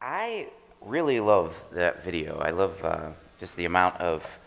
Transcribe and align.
I 0.00 0.48
really 0.80 1.20
love 1.20 1.62
that 1.72 2.02
video. 2.04 2.38
I 2.38 2.50
love 2.50 2.82
uh, 2.82 3.10
just 3.38 3.54
the 3.56 3.66
amount 3.66 4.00
of, 4.00 4.38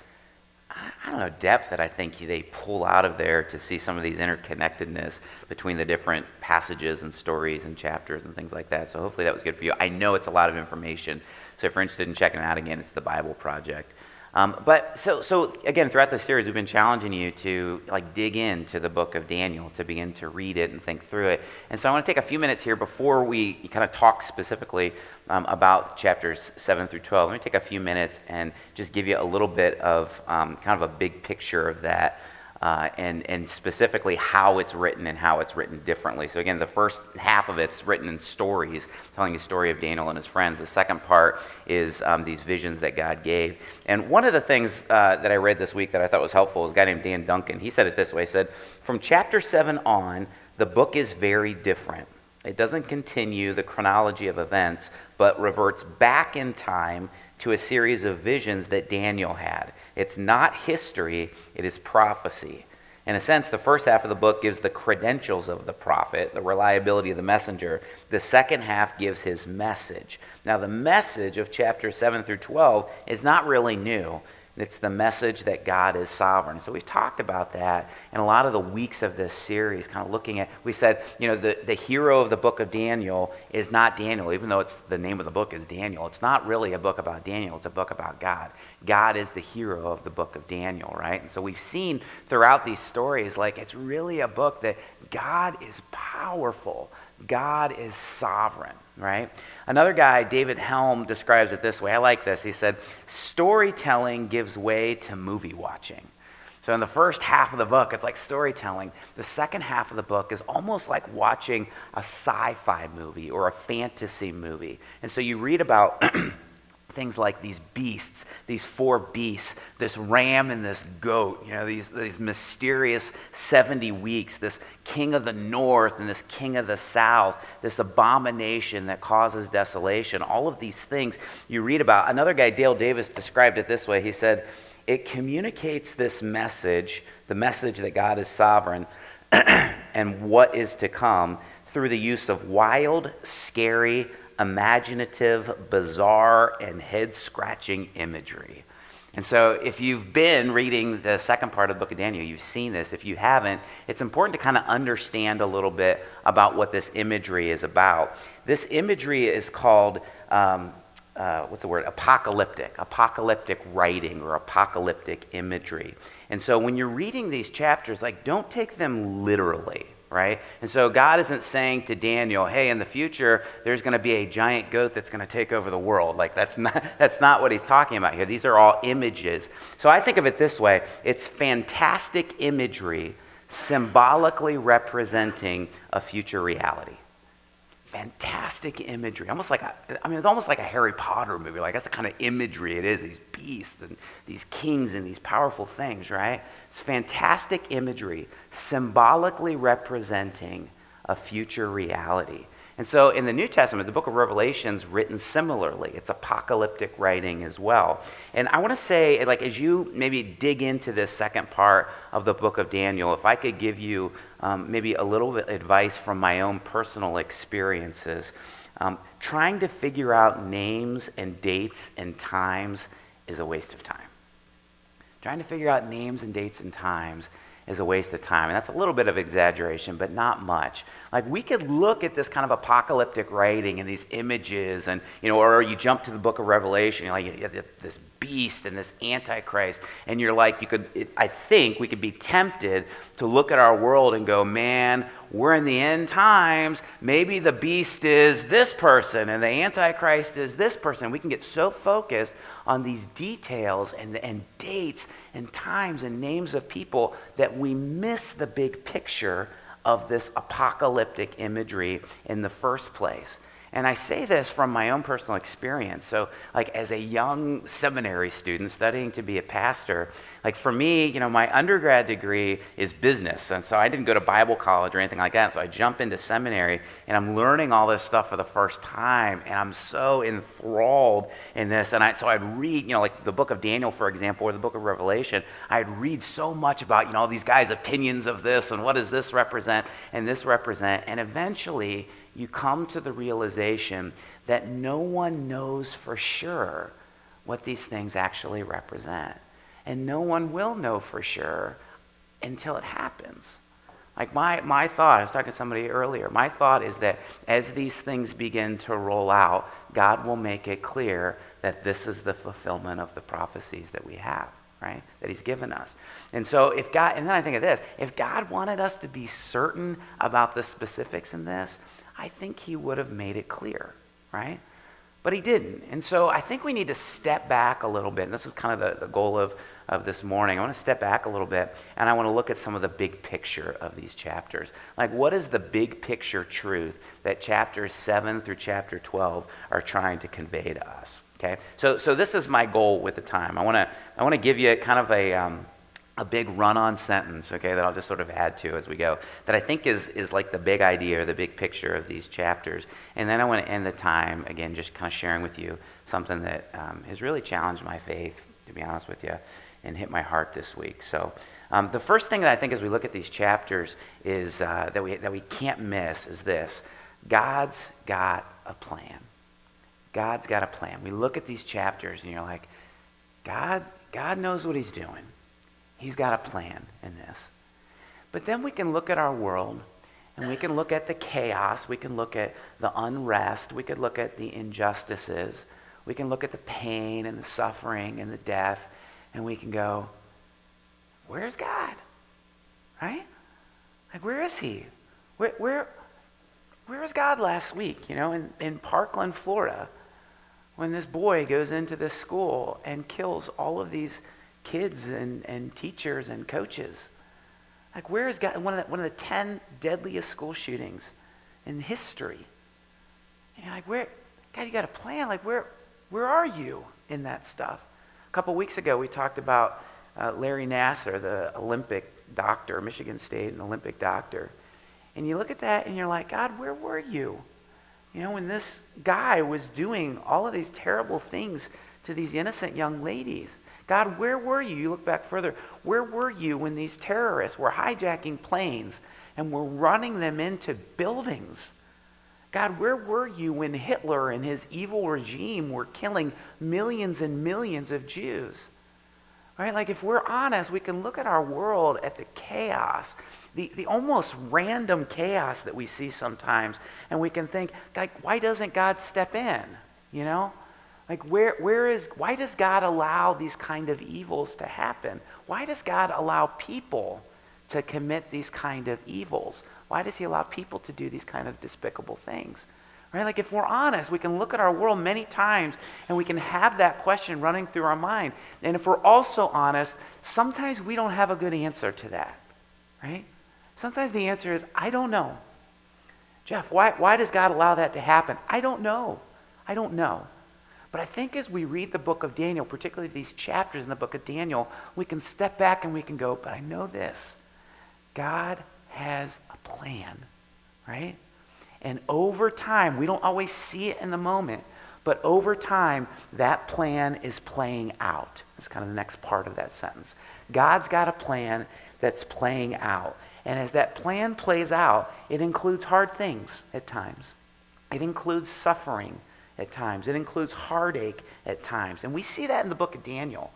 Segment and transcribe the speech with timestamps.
[0.72, 3.96] I don't know, depth that I think they pull out of there to see some
[3.96, 5.20] of these interconnectedness
[5.50, 8.90] between the different passages and stories and chapters and things like that.
[8.90, 9.74] So hopefully that was good for you.
[9.80, 11.22] I know it's a lot of information.
[11.58, 13.94] So if you're interested in checking it out again, it's the Bible Project.
[14.36, 18.36] Um, but so, so again, throughout the series, we've been challenging you to like dig
[18.36, 21.42] into the book of Daniel, to begin to read it and think through it.
[21.70, 24.24] And so I want to take a few minutes here before we kind of talk
[24.24, 24.94] specifically
[25.30, 27.30] um, about chapters 7 through 12.
[27.30, 30.58] Let me take a few minutes and just give you a little bit of um,
[30.58, 32.20] kind of a big picture of that
[32.64, 36.30] uh, and, and specifically how it's written and how it's written differently.
[36.30, 40.08] So, again, the first half of it's written in stories, telling the story of Daniel
[40.08, 40.60] and his friends.
[40.60, 43.58] The second part is um, these visions that God gave.
[43.86, 46.32] And one of the things uh, that I read this week that I thought was
[46.32, 47.60] helpful was a guy named Dan Duncan.
[47.60, 48.48] He said it this way He said,
[48.80, 50.26] From chapter 7 on,
[50.56, 52.08] the book is very different.
[52.46, 58.06] It doesn't continue the chronology of events, but reverts back in time to a series
[58.06, 59.74] of visions that Daniel had.
[59.96, 62.66] It's not history, it is prophecy.
[63.06, 66.34] In a sense, the first half of the book gives the credentials of the prophet,
[66.34, 67.82] the reliability of the messenger.
[68.10, 70.22] The second half gives his message.
[70.46, 74.22] Now, the message of chapters 7 through 12 is not really new.
[74.56, 76.60] It's the message that God is sovereign.
[76.60, 80.06] So we've talked about that in a lot of the weeks of this series, kind
[80.06, 83.34] of looking at, we said, you know, the, the hero of the book of Daniel
[83.50, 86.06] is not Daniel, even though it's the name of the book is Daniel.
[86.06, 88.52] It's not really a book about Daniel, it's a book about God.
[88.86, 91.20] God is the hero of the book of Daniel, right?
[91.20, 94.78] And so we've seen throughout these stories, like, it's really a book that
[95.10, 96.92] God is powerful,
[97.28, 99.30] God is sovereign, right?
[99.68, 101.94] Another guy, David Helm, describes it this way.
[101.94, 102.44] I like this.
[102.44, 106.06] He said, Storytelling gives way to movie watching.
[106.62, 108.94] So, in the first half of the book, it's like storytelling.
[109.16, 113.48] The second half of the book is almost like watching a sci fi movie or
[113.48, 114.80] a fantasy movie.
[115.02, 116.02] And so, you read about
[116.94, 121.90] things like these beasts, these four beasts, this ram and this goat, you know, these,
[121.90, 127.44] these mysterious 70 weeks, this king of the north and this king of the south,
[127.62, 131.18] this abomination that causes desolation, all of these things
[131.48, 132.10] you read about.
[132.10, 134.02] Another guy, Dale Davis, described it this way.
[134.02, 134.46] He said,
[134.88, 138.86] It communicates this message, the message that God is sovereign
[139.32, 144.08] and what is to come, through the use of wild, scary,
[144.40, 148.64] imaginative, bizarre, and head scratching imagery.
[149.16, 152.42] And so, if you've been reading the second part of the book of Daniel, you've
[152.42, 152.94] seen this.
[152.94, 156.90] If you haven't, it's important to kind of understand a little bit about what this
[156.96, 158.18] imagery is about.
[158.46, 160.00] This imagery is called,
[160.32, 160.74] um,
[161.16, 161.86] uh, what's the word?
[161.86, 162.74] Apocalyptic.
[162.80, 165.94] Apocalyptic writing or apocalyptic imagery.
[166.32, 170.40] And so, when you're reading these chapters, like, don't take them literally right?
[170.62, 174.14] And so God isn't saying to Daniel, hey, in the future, there's going to be
[174.14, 176.16] a giant goat that's going to take over the world.
[176.16, 178.26] Like, that's not, that's not what he's talking about here.
[178.26, 179.50] These are all images.
[179.78, 183.16] So I think of it this way it's fantastic imagery
[183.48, 186.96] symbolically representing a future reality
[187.94, 189.30] fantastic imagery.
[189.30, 191.60] Almost like a, I mean, it's almost like a Harry Potter movie.
[191.60, 193.02] Like that's the kind of imagery it is.
[193.02, 193.96] These beasts and
[194.26, 196.42] these kings and these powerful things, right?
[196.68, 200.72] It's fantastic imagery, symbolically representing
[201.06, 202.48] a future reality.
[202.78, 205.92] And so in the New Testament, the book of Revelation's written similarly.
[205.94, 208.02] It's apocalyptic writing as well.
[208.34, 212.26] And I want to say, like, as you maybe dig into this second part of
[212.26, 216.00] the book of Daniel, if I could give you um, maybe a little bit advice
[216.00, 218.34] from my own personal experiences,
[218.78, 222.90] um, trying to figure out names and dates and times
[223.28, 223.98] is a waste of time.
[225.22, 227.30] Trying to figure out names and dates and times
[227.68, 228.50] is a waste of time.
[228.50, 230.84] And that's a little bit of exaggeration, but not much.
[231.12, 235.30] Like we could look at this kind of apocalyptic writing and these images, and you
[235.30, 238.78] know, or you jump to the book of Revelation, you're like you this beast and
[238.78, 240.90] this antichrist, and you're like, you could.
[240.96, 242.86] It, I think we could be tempted
[243.18, 246.82] to look at our world and go, man, we're in the end times.
[247.00, 251.12] Maybe the beast is this person, and the antichrist is this person.
[251.12, 252.34] We can get so focused
[252.66, 258.34] on these details and, and dates and times and names of people that we miss
[258.34, 259.50] the big picture
[259.86, 263.40] of this apocalyptic imagery in the first place.
[263.74, 266.06] And I say this from my own personal experience.
[266.06, 270.12] So, like, as a young seminary student studying to be a pastor,
[270.44, 273.52] like, for me, you know, my undergrad degree is business.
[273.52, 275.54] And so I didn't go to Bible college or anything like that.
[275.54, 279.42] So I jump into seminary and I'm learning all this stuff for the first time.
[279.46, 281.94] And I'm so enthralled in this.
[281.94, 284.52] And I, so I'd read, you know, like the book of Daniel, for example, or
[284.52, 285.44] the book of Revelation.
[285.70, 288.94] I'd read so much about, you know, all these guys' opinions of this and what
[288.94, 291.06] does this represent and this represent.
[291.08, 294.12] And eventually, you come to the realization
[294.48, 296.92] that no one knows for sure
[297.46, 299.38] what these things actually represent.
[299.86, 301.78] And no one will know for sure
[302.42, 303.60] until it happens.
[304.18, 307.72] Like my, my thought, I was talking to somebody earlier, my thought is that as
[307.72, 312.34] these things begin to roll out, God will make it clear that this is the
[312.34, 314.50] fulfillment of the prophecies that we have,
[314.82, 315.02] right?
[315.20, 315.96] That He's given us.
[316.32, 319.08] And so if God, and then I think of this, if God wanted us to
[319.08, 321.80] be certain about the specifics in this,
[322.16, 323.96] I think He would have made it clear,
[324.32, 324.60] right?
[325.24, 325.86] But He didn't.
[325.90, 328.26] And so I think we need to step back a little bit.
[328.26, 329.56] And this is kind of the, the goal of
[329.90, 332.32] of this morning, I want to step back a little bit and I want to
[332.32, 334.72] look at some of the big picture of these chapters.
[334.98, 340.20] Like, what is the big picture truth that chapters 7 through chapter 12 are trying
[340.20, 341.24] to convey to us?
[341.38, 341.58] Okay?
[341.78, 343.58] So, so this is my goal with the time.
[343.58, 345.66] I want to, I want to give you kind of a, um,
[346.18, 348.96] a big run on sentence, okay, that I'll just sort of add to as we
[348.96, 352.08] go, that I think is, is like the big idea or the big picture of
[352.08, 352.86] these chapters.
[353.16, 355.78] And then I want to end the time, again, just kind of sharing with you
[356.06, 359.38] something that um, has really challenged my faith, to be honest with you
[359.84, 361.04] and hit my heart this week.
[361.04, 361.34] So,
[361.72, 364.92] um, the first thing that I think as we look at these chapters is uh,
[364.94, 366.84] that, we, that we can't miss is this
[367.28, 369.20] God's got a plan.
[370.14, 371.02] God's got a plan.
[371.04, 372.68] We look at these chapters and you're like,
[373.44, 375.26] God, God knows what he's doing.
[375.98, 377.50] He's got a plan in this.
[378.32, 379.82] But then we can look at our world
[380.38, 381.88] and we can look at the chaos.
[381.88, 383.74] We can look at the unrest.
[383.74, 385.66] We could look at the injustices.
[386.06, 388.88] We can look at the pain and the suffering and the death
[389.34, 390.10] and we can go,
[391.28, 391.96] Where's God?
[393.02, 393.26] Right?
[394.14, 394.86] Like, where is He?
[395.38, 395.88] Where, where,
[396.86, 399.90] where was God last week, you know, in, in Parkland, Florida,
[400.76, 404.22] when this boy goes into this school and kills all of these
[404.64, 407.10] kids and, and teachers and coaches?
[407.96, 408.58] Like, where is God?
[408.58, 411.14] One of the, one of the 10 deadliest school shootings
[411.66, 412.46] in history.
[413.58, 414.08] And like, where,
[414.54, 415.28] God, you got a plan.
[415.28, 415.68] Like, where,
[416.10, 417.80] where are you in that stuff?
[418.34, 419.84] A couple weeks ago, we talked about
[420.20, 424.50] uh, Larry Nassar, the Olympic doctor, Michigan State, an Olympic doctor.
[425.16, 427.40] And you look at that and you're like, God, where were you?
[428.12, 431.70] You know, when this guy was doing all of these terrible things
[432.06, 433.56] to these innocent young ladies.
[433.86, 434.78] God, where were you?
[434.78, 435.54] You look back further.
[435.84, 439.00] Where were you when these terrorists were hijacking planes
[439.38, 441.72] and were running them into buildings?
[442.54, 447.90] God, where were you when Hitler and his evil regime were killing millions and millions
[447.90, 448.70] of Jews?
[449.58, 449.74] Right?
[449.74, 453.16] Like, if we're honest, we can look at our world, at the chaos,
[453.56, 456.78] the, the almost random chaos that we see sometimes,
[457.10, 459.64] and we can think, like, why doesn't God step in?
[460.12, 460.54] You know?
[461.10, 465.20] Like, where, where is, why does God allow these kind of evils to happen?
[465.48, 467.24] Why does God allow people
[467.70, 469.64] to commit these kind of evils?
[469.94, 472.66] Why does he allow people to do these kind of despicable things?
[473.14, 473.26] Right?
[473.26, 475.76] Like if we're honest, we can look at our world many times
[476.10, 478.34] and we can have that question running through our mind.
[478.64, 482.40] And if we're also honest, sometimes we don't have a good answer to that.
[483.04, 483.24] Right?
[483.76, 485.38] Sometimes the answer is, I don't know.
[486.44, 488.36] Jeff, why, why does God allow that to happen?
[488.50, 489.20] I don't know.
[489.68, 490.26] I don't know.
[490.92, 493.96] But I think as we read the book of Daniel, particularly these chapters in the
[493.96, 497.36] book of Daniel, we can step back and we can go, but I know this.
[498.16, 498.58] God
[498.94, 500.18] has a plan,
[500.88, 501.16] right?
[501.82, 504.64] And over time, we don't always see it in the moment,
[505.04, 508.44] but over time, that plan is playing out.
[508.56, 510.16] That's kind of the next part of that sentence.
[510.52, 511.66] God's got a plan
[512.00, 513.18] that's playing out.
[513.46, 517.36] And as that plan plays out, it includes hard things at times.
[517.92, 519.20] It includes suffering
[519.58, 520.08] at times.
[520.08, 522.06] It includes heartache at times.
[522.06, 523.52] And we see that in the book of Daniel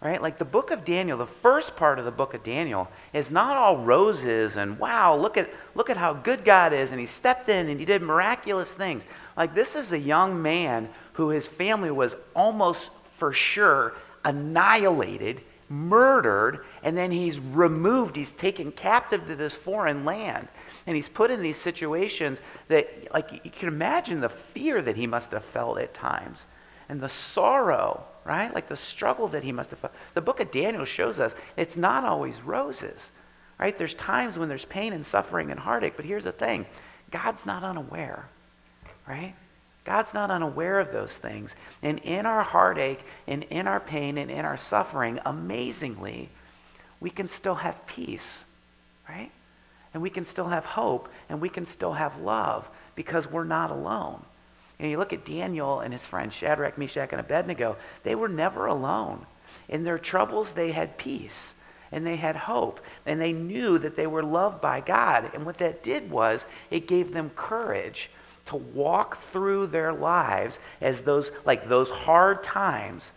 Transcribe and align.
right? 0.00 0.22
Like 0.22 0.38
the 0.38 0.44
book 0.44 0.70
of 0.70 0.84
Daniel, 0.84 1.18
the 1.18 1.26
first 1.26 1.76
part 1.76 1.98
of 1.98 2.04
the 2.04 2.10
book 2.10 2.32
of 2.32 2.42
Daniel 2.42 2.88
is 3.12 3.30
not 3.30 3.56
all 3.56 3.78
roses 3.78 4.56
and 4.56 4.78
wow, 4.78 5.14
look 5.14 5.36
at 5.36 5.50
look 5.74 5.90
at 5.90 5.96
how 5.96 6.14
good 6.14 6.44
God 6.44 6.72
is 6.72 6.90
and 6.90 7.00
he 7.00 7.06
stepped 7.06 7.48
in 7.48 7.68
and 7.68 7.78
he 7.78 7.84
did 7.84 8.02
miraculous 8.02 8.72
things. 8.72 9.04
Like 9.36 9.54
this 9.54 9.76
is 9.76 9.92
a 9.92 9.98
young 9.98 10.40
man 10.40 10.88
who 11.14 11.28
his 11.28 11.46
family 11.46 11.90
was 11.90 12.16
almost 12.34 12.90
for 13.16 13.32
sure 13.32 13.94
annihilated, 14.24 15.42
murdered, 15.68 16.64
and 16.82 16.96
then 16.96 17.10
he's 17.10 17.38
removed, 17.38 18.16
he's 18.16 18.30
taken 18.32 18.72
captive 18.72 19.26
to 19.26 19.36
this 19.36 19.54
foreign 19.54 20.04
land. 20.04 20.48
And 20.86 20.96
he's 20.96 21.08
put 21.08 21.30
in 21.30 21.42
these 21.42 21.58
situations 21.58 22.40
that 22.68 23.12
like 23.12 23.44
you 23.44 23.50
can 23.50 23.68
imagine 23.68 24.20
the 24.20 24.30
fear 24.30 24.80
that 24.80 24.96
he 24.96 25.06
must 25.06 25.32
have 25.32 25.44
felt 25.44 25.78
at 25.78 25.92
times 25.92 26.46
and 26.90 27.00
the 27.00 27.08
sorrow 27.08 28.04
right? 28.24 28.54
Like 28.54 28.68
the 28.68 28.76
struggle 28.76 29.28
that 29.28 29.42
he 29.42 29.52
must 29.52 29.70
have 29.70 29.78
felt. 29.78 29.94
The 30.14 30.20
book 30.20 30.40
of 30.40 30.50
Daniel 30.50 30.84
shows 30.84 31.18
us 31.18 31.34
it's 31.56 31.76
not 31.76 32.04
always 32.04 32.40
roses, 32.40 33.12
right? 33.58 33.76
There's 33.76 33.94
times 33.94 34.38
when 34.38 34.48
there's 34.48 34.64
pain 34.64 34.92
and 34.92 35.04
suffering 35.04 35.50
and 35.50 35.58
heartache, 35.58 35.94
but 35.96 36.04
here's 36.04 36.24
the 36.24 36.32
thing 36.32 36.66
God's 37.10 37.46
not 37.46 37.64
unaware, 37.64 38.28
right? 39.08 39.34
God's 39.84 40.12
not 40.12 40.30
unaware 40.30 40.78
of 40.78 40.92
those 40.92 41.12
things. 41.12 41.56
And 41.82 41.98
in 42.00 42.26
our 42.26 42.42
heartache 42.42 43.00
and 43.26 43.44
in 43.44 43.66
our 43.66 43.80
pain 43.80 44.18
and 44.18 44.30
in 44.30 44.44
our 44.44 44.58
suffering, 44.58 45.18
amazingly, 45.24 46.28
we 47.00 47.10
can 47.10 47.28
still 47.28 47.54
have 47.54 47.86
peace, 47.86 48.44
right? 49.08 49.32
And 49.92 50.02
we 50.02 50.10
can 50.10 50.24
still 50.24 50.48
have 50.48 50.64
hope 50.64 51.08
and 51.28 51.40
we 51.40 51.48
can 51.48 51.66
still 51.66 51.94
have 51.94 52.20
love 52.20 52.68
because 52.94 53.26
we're 53.28 53.44
not 53.44 53.70
alone. 53.70 54.22
And 54.80 54.90
you 54.90 54.96
look 54.96 55.12
at 55.12 55.26
Daniel 55.26 55.80
and 55.80 55.92
his 55.92 56.06
friends, 56.06 56.34
Shadrach, 56.34 56.78
Meshach, 56.78 57.12
and 57.12 57.20
Abednego, 57.20 57.76
they 58.02 58.14
were 58.14 58.28
never 58.28 58.64
alone. 58.64 59.26
In 59.68 59.84
their 59.84 59.98
troubles, 59.98 60.52
they 60.52 60.72
had 60.72 60.96
peace 60.96 61.54
and 61.92 62.06
they 62.06 62.16
had 62.16 62.34
hope 62.34 62.80
and 63.04 63.20
they 63.20 63.32
knew 63.32 63.78
that 63.78 63.94
they 63.94 64.06
were 64.06 64.22
loved 64.22 64.62
by 64.62 64.80
God. 64.80 65.30
And 65.34 65.44
what 65.44 65.58
that 65.58 65.82
did 65.82 66.10
was 66.10 66.46
it 66.70 66.88
gave 66.88 67.12
them 67.12 67.30
courage 67.36 68.10
to 68.46 68.56
walk 68.56 69.18
through 69.18 69.66
their 69.66 69.92
lives 69.92 70.58
as 70.80 71.02
those, 71.02 71.30
like 71.44 71.68
those 71.68 71.90
hard 71.90 72.42
times, 72.42 73.12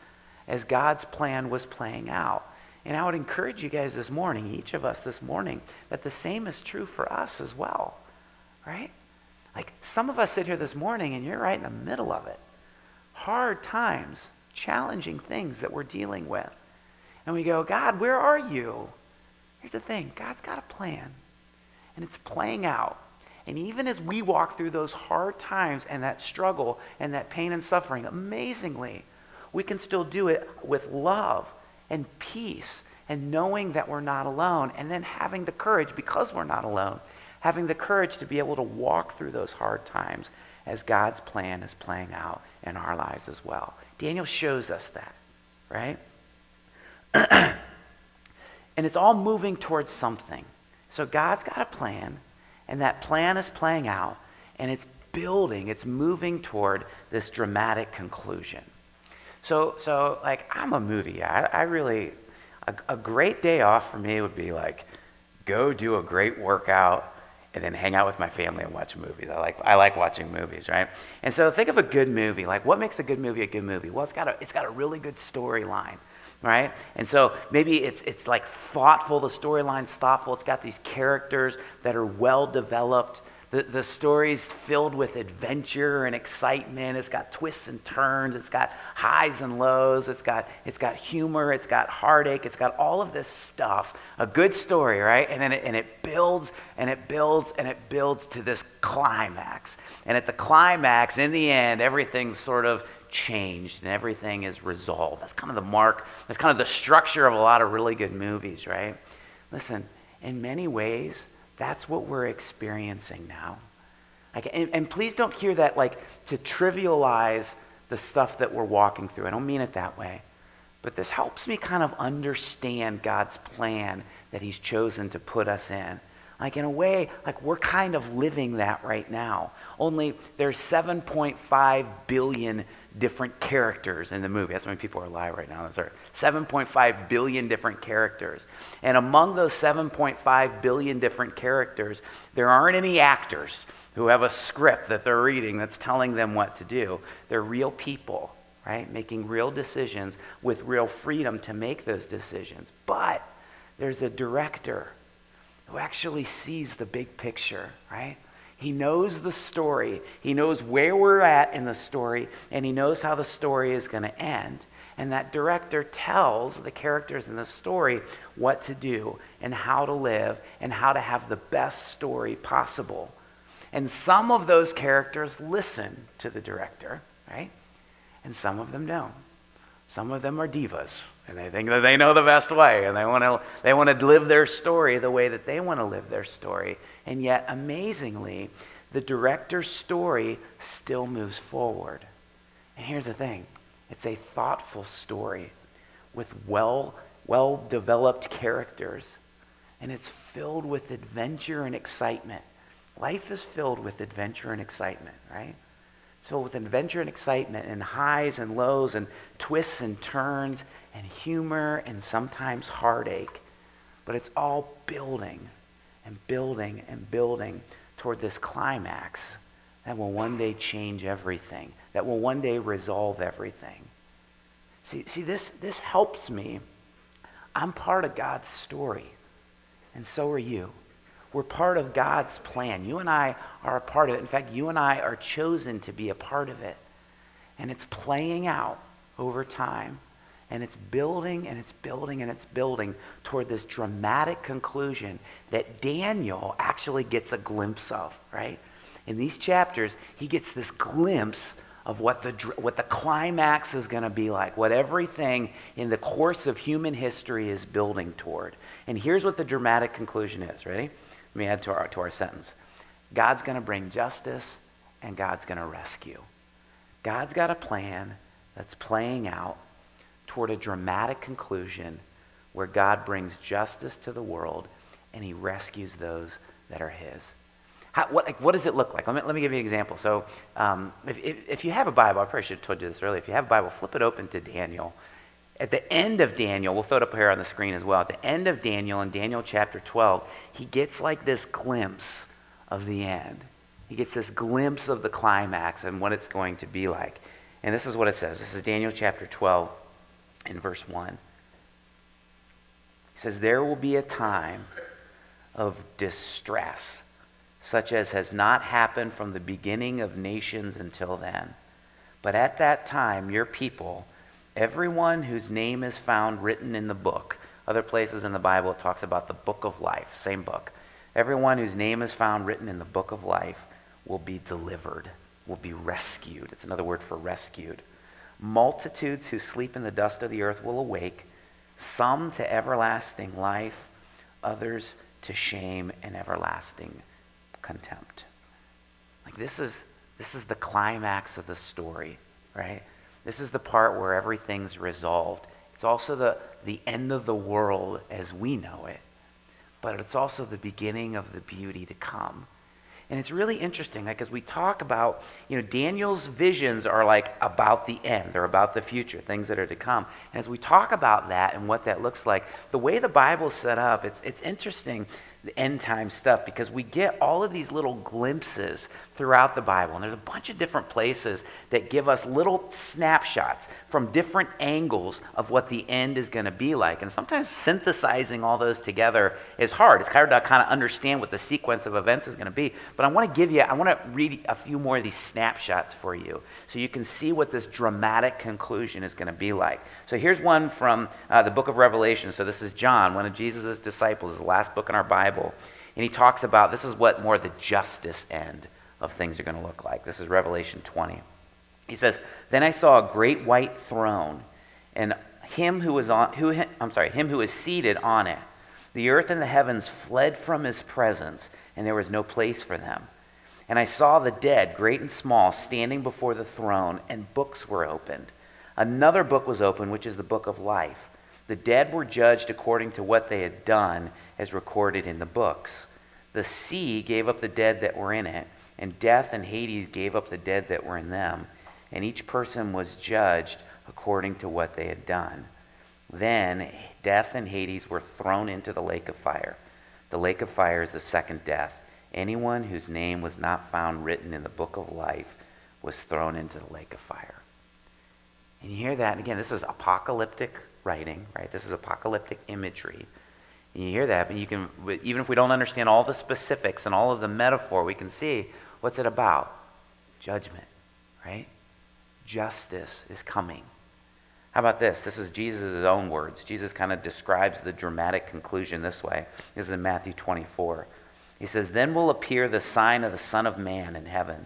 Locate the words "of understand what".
380.63-381.29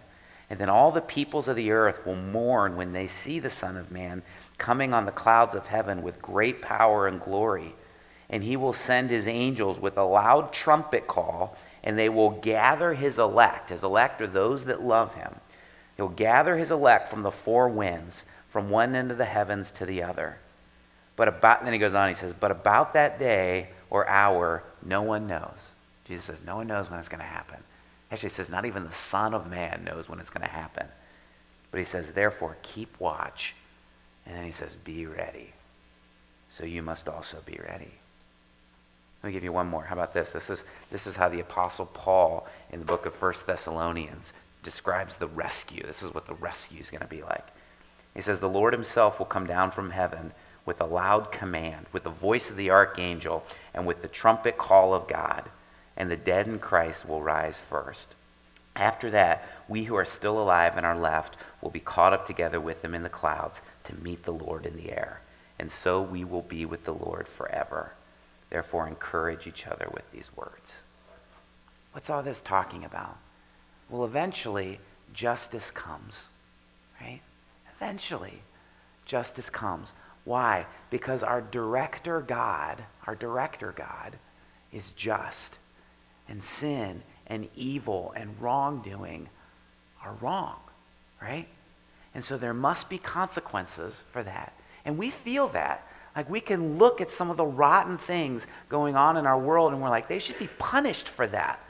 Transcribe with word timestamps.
And 0.50 0.58
then 0.58 0.68
all 0.68 0.90
the 0.90 1.00
peoples 1.00 1.46
of 1.46 1.54
the 1.54 1.70
earth 1.70 2.04
will 2.04 2.16
mourn 2.16 2.74
when 2.74 2.92
they 2.92 3.06
see 3.06 3.38
the 3.38 3.50
Son 3.50 3.76
of 3.76 3.92
Man 3.92 4.24
coming 4.58 4.92
on 4.92 5.04
the 5.04 5.12
clouds 5.12 5.54
of 5.54 5.68
heaven 5.68 6.02
with 6.02 6.20
great 6.20 6.60
power 6.60 7.06
and 7.06 7.20
glory. 7.20 7.76
And 8.28 8.42
he 8.42 8.56
will 8.56 8.72
send 8.72 9.10
his 9.10 9.28
angels 9.28 9.78
with 9.78 9.96
a 9.96 10.02
loud 10.02 10.52
trumpet 10.52 11.06
call 11.06 11.56
and 11.84 11.96
they 11.96 12.08
will 12.08 12.30
gather 12.30 12.94
his 12.94 13.16
elect. 13.16 13.70
His 13.70 13.84
elect 13.84 14.20
are 14.20 14.26
those 14.26 14.64
that 14.64 14.82
love 14.82 15.14
him. 15.14 15.36
He'll 15.96 16.08
gather 16.08 16.56
his 16.56 16.72
elect 16.72 17.08
from 17.08 17.22
the 17.22 17.30
four 17.30 17.68
winds, 17.68 18.26
from 18.48 18.70
one 18.70 18.96
end 18.96 19.12
of 19.12 19.18
the 19.18 19.24
heavens 19.24 19.70
to 19.70 19.86
the 19.86 20.02
other. 20.02 20.38
But 21.14 21.28
about, 21.28 21.62
then 21.62 21.72
he 21.72 21.78
goes 21.78 21.94
on, 21.94 22.08
he 22.08 22.16
says, 22.16 22.32
But 22.32 22.50
about 22.50 22.94
that 22.94 23.20
day 23.20 23.68
or 23.88 24.08
hour, 24.08 24.64
no 24.84 25.02
one 25.02 25.28
knows. 25.28 25.70
Jesus 26.08 26.24
says, 26.24 26.42
No 26.44 26.56
one 26.56 26.66
knows 26.66 26.90
when 26.90 26.98
it's 26.98 27.08
going 27.08 27.20
to 27.20 27.26
happen. 27.26 27.58
Actually, 28.10 28.30
he 28.30 28.34
says, 28.34 28.48
Not 28.48 28.64
even 28.64 28.84
the 28.84 28.92
Son 28.92 29.34
of 29.34 29.48
Man 29.48 29.84
knows 29.84 30.08
when 30.08 30.18
it's 30.18 30.30
going 30.30 30.46
to 30.46 30.52
happen. 30.52 30.86
But 31.70 31.78
he 31.78 31.84
says, 31.84 32.12
Therefore, 32.12 32.56
keep 32.62 32.98
watch. 32.98 33.54
And 34.26 34.36
then 34.36 34.44
he 34.44 34.52
says, 34.52 34.74
Be 34.76 35.06
ready. 35.06 35.52
So 36.50 36.64
you 36.64 36.82
must 36.82 37.08
also 37.08 37.38
be 37.44 37.58
ready. 37.62 37.92
Let 39.22 39.28
me 39.28 39.32
give 39.32 39.44
you 39.44 39.52
one 39.52 39.66
more. 39.66 39.84
How 39.84 39.94
about 39.94 40.14
this? 40.14 40.32
This 40.32 40.48
is, 40.48 40.64
this 40.90 41.06
is 41.06 41.16
how 41.16 41.28
the 41.28 41.40
Apostle 41.40 41.86
Paul 41.86 42.46
in 42.72 42.78
the 42.78 42.86
book 42.86 43.04
of 43.04 43.14
First 43.14 43.46
Thessalonians 43.46 44.32
describes 44.62 45.16
the 45.16 45.26
rescue. 45.26 45.82
This 45.84 46.02
is 46.02 46.14
what 46.14 46.26
the 46.26 46.34
rescue 46.34 46.80
is 46.80 46.90
going 46.90 47.02
to 47.02 47.06
be 47.06 47.22
like. 47.22 47.46
He 48.14 48.22
says, 48.22 48.40
The 48.40 48.48
Lord 48.48 48.72
himself 48.72 49.18
will 49.18 49.26
come 49.26 49.46
down 49.46 49.70
from 49.72 49.90
heaven 49.90 50.32
with 50.64 50.80
a 50.80 50.86
loud 50.86 51.32
command, 51.32 51.86
with 51.92 52.04
the 52.04 52.10
voice 52.10 52.50
of 52.50 52.56
the 52.56 52.70
archangel, 52.70 53.44
and 53.74 53.86
with 53.86 54.02
the 54.02 54.08
trumpet 54.08 54.56
call 54.56 54.94
of 54.94 55.08
God, 55.08 55.44
and 55.98 56.10
the 56.10 56.16
dead 56.16 56.46
in 56.46 56.58
Christ 56.58 57.06
will 57.06 57.20
rise 57.20 57.58
first. 57.58 58.14
After 58.74 59.10
that, 59.10 59.46
we 59.68 59.84
who 59.84 59.96
are 59.96 60.04
still 60.04 60.40
alive 60.40 60.76
and 60.76 60.86
are 60.86 60.96
left 60.96 61.36
will 61.60 61.70
be 61.70 61.80
caught 61.80 62.12
up 62.12 62.26
together 62.26 62.60
with 62.60 62.80
them 62.80 62.94
in 62.94 63.02
the 63.02 63.08
clouds 63.08 63.60
to 63.84 63.96
meet 63.96 64.22
the 64.22 64.32
Lord 64.32 64.64
in 64.64 64.76
the 64.76 64.92
air. 64.92 65.20
And 65.58 65.68
so 65.68 66.00
we 66.00 66.22
will 66.24 66.42
be 66.42 66.64
with 66.64 66.84
the 66.84 66.94
Lord 66.94 67.26
forever. 67.26 67.92
Therefore, 68.48 68.86
encourage 68.86 69.48
each 69.48 69.66
other 69.66 69.88
with 69.92 70.10
these 70.12 70.30
words. 70.36 70.76
What's 71.92 72.08
all 72.08 72.22
this 72.22 72.40
talking 72.40 72.84
about? 72.84 73.18
Well, 73.90 74.04
eventually, 74.04 74.78
justice 75.12 75.72
comes, 75.72 76.26
right? 77.00 77.20
Eventually, 77.76 78.40
justice 79.04 79.50
comes. 79.50 79.94
Why? 80.24 80.66
Because 80.90 81.24
our 81.24 81.40
director 81.40 82.20
God, 82.20 82.84
our 83.06 83.16
director 83.16 83.72
God, 83.76 84.16
is 84.72 84.92
just. 84.92 85.58
And 86.28 86.42
sin 86.42 87.02
and 87.26 87.48
evil 87.56 88.12
and 88.16 88.34
wrongdoing 88.40 89.28
are 90.04 90.14
wrong, 90.20 90.56
right? 91.20 91.46
And 92.14 92.24
so 92.24 92.36
there 92.36 92.54
must 92.54 92.88
be 92.88 92.98
consequences 92.98 94.02
for 94.12 94.22
that. 94.22 94.52
And 94.84 94.98
we 94.98 95.10
feel 95.10 95.48
that 95.48 95.86
like 96.18 96.28
we 96.28 96.40
can 96.40 96.78
look 96.78 97.00
at 97.00 97.12
some 97.12 97.30
of 97.30 97.36
the 97.36 97.44
rotten 97.44 97.96
things 97.96 98.48
going 98.68 98.96
on 98.96 99.16
in 99.16 99.24
our 99.24 99.38
world 99.38 99.72
and 99.72 99.80
we're 99.80 99.88
like, 99.88 100.08
they 100.08 100.18
should 100.18 100.38
be 100.38 100.48
punished 100.58 101.08
for 101.08 101.28
that. 101.28 101.60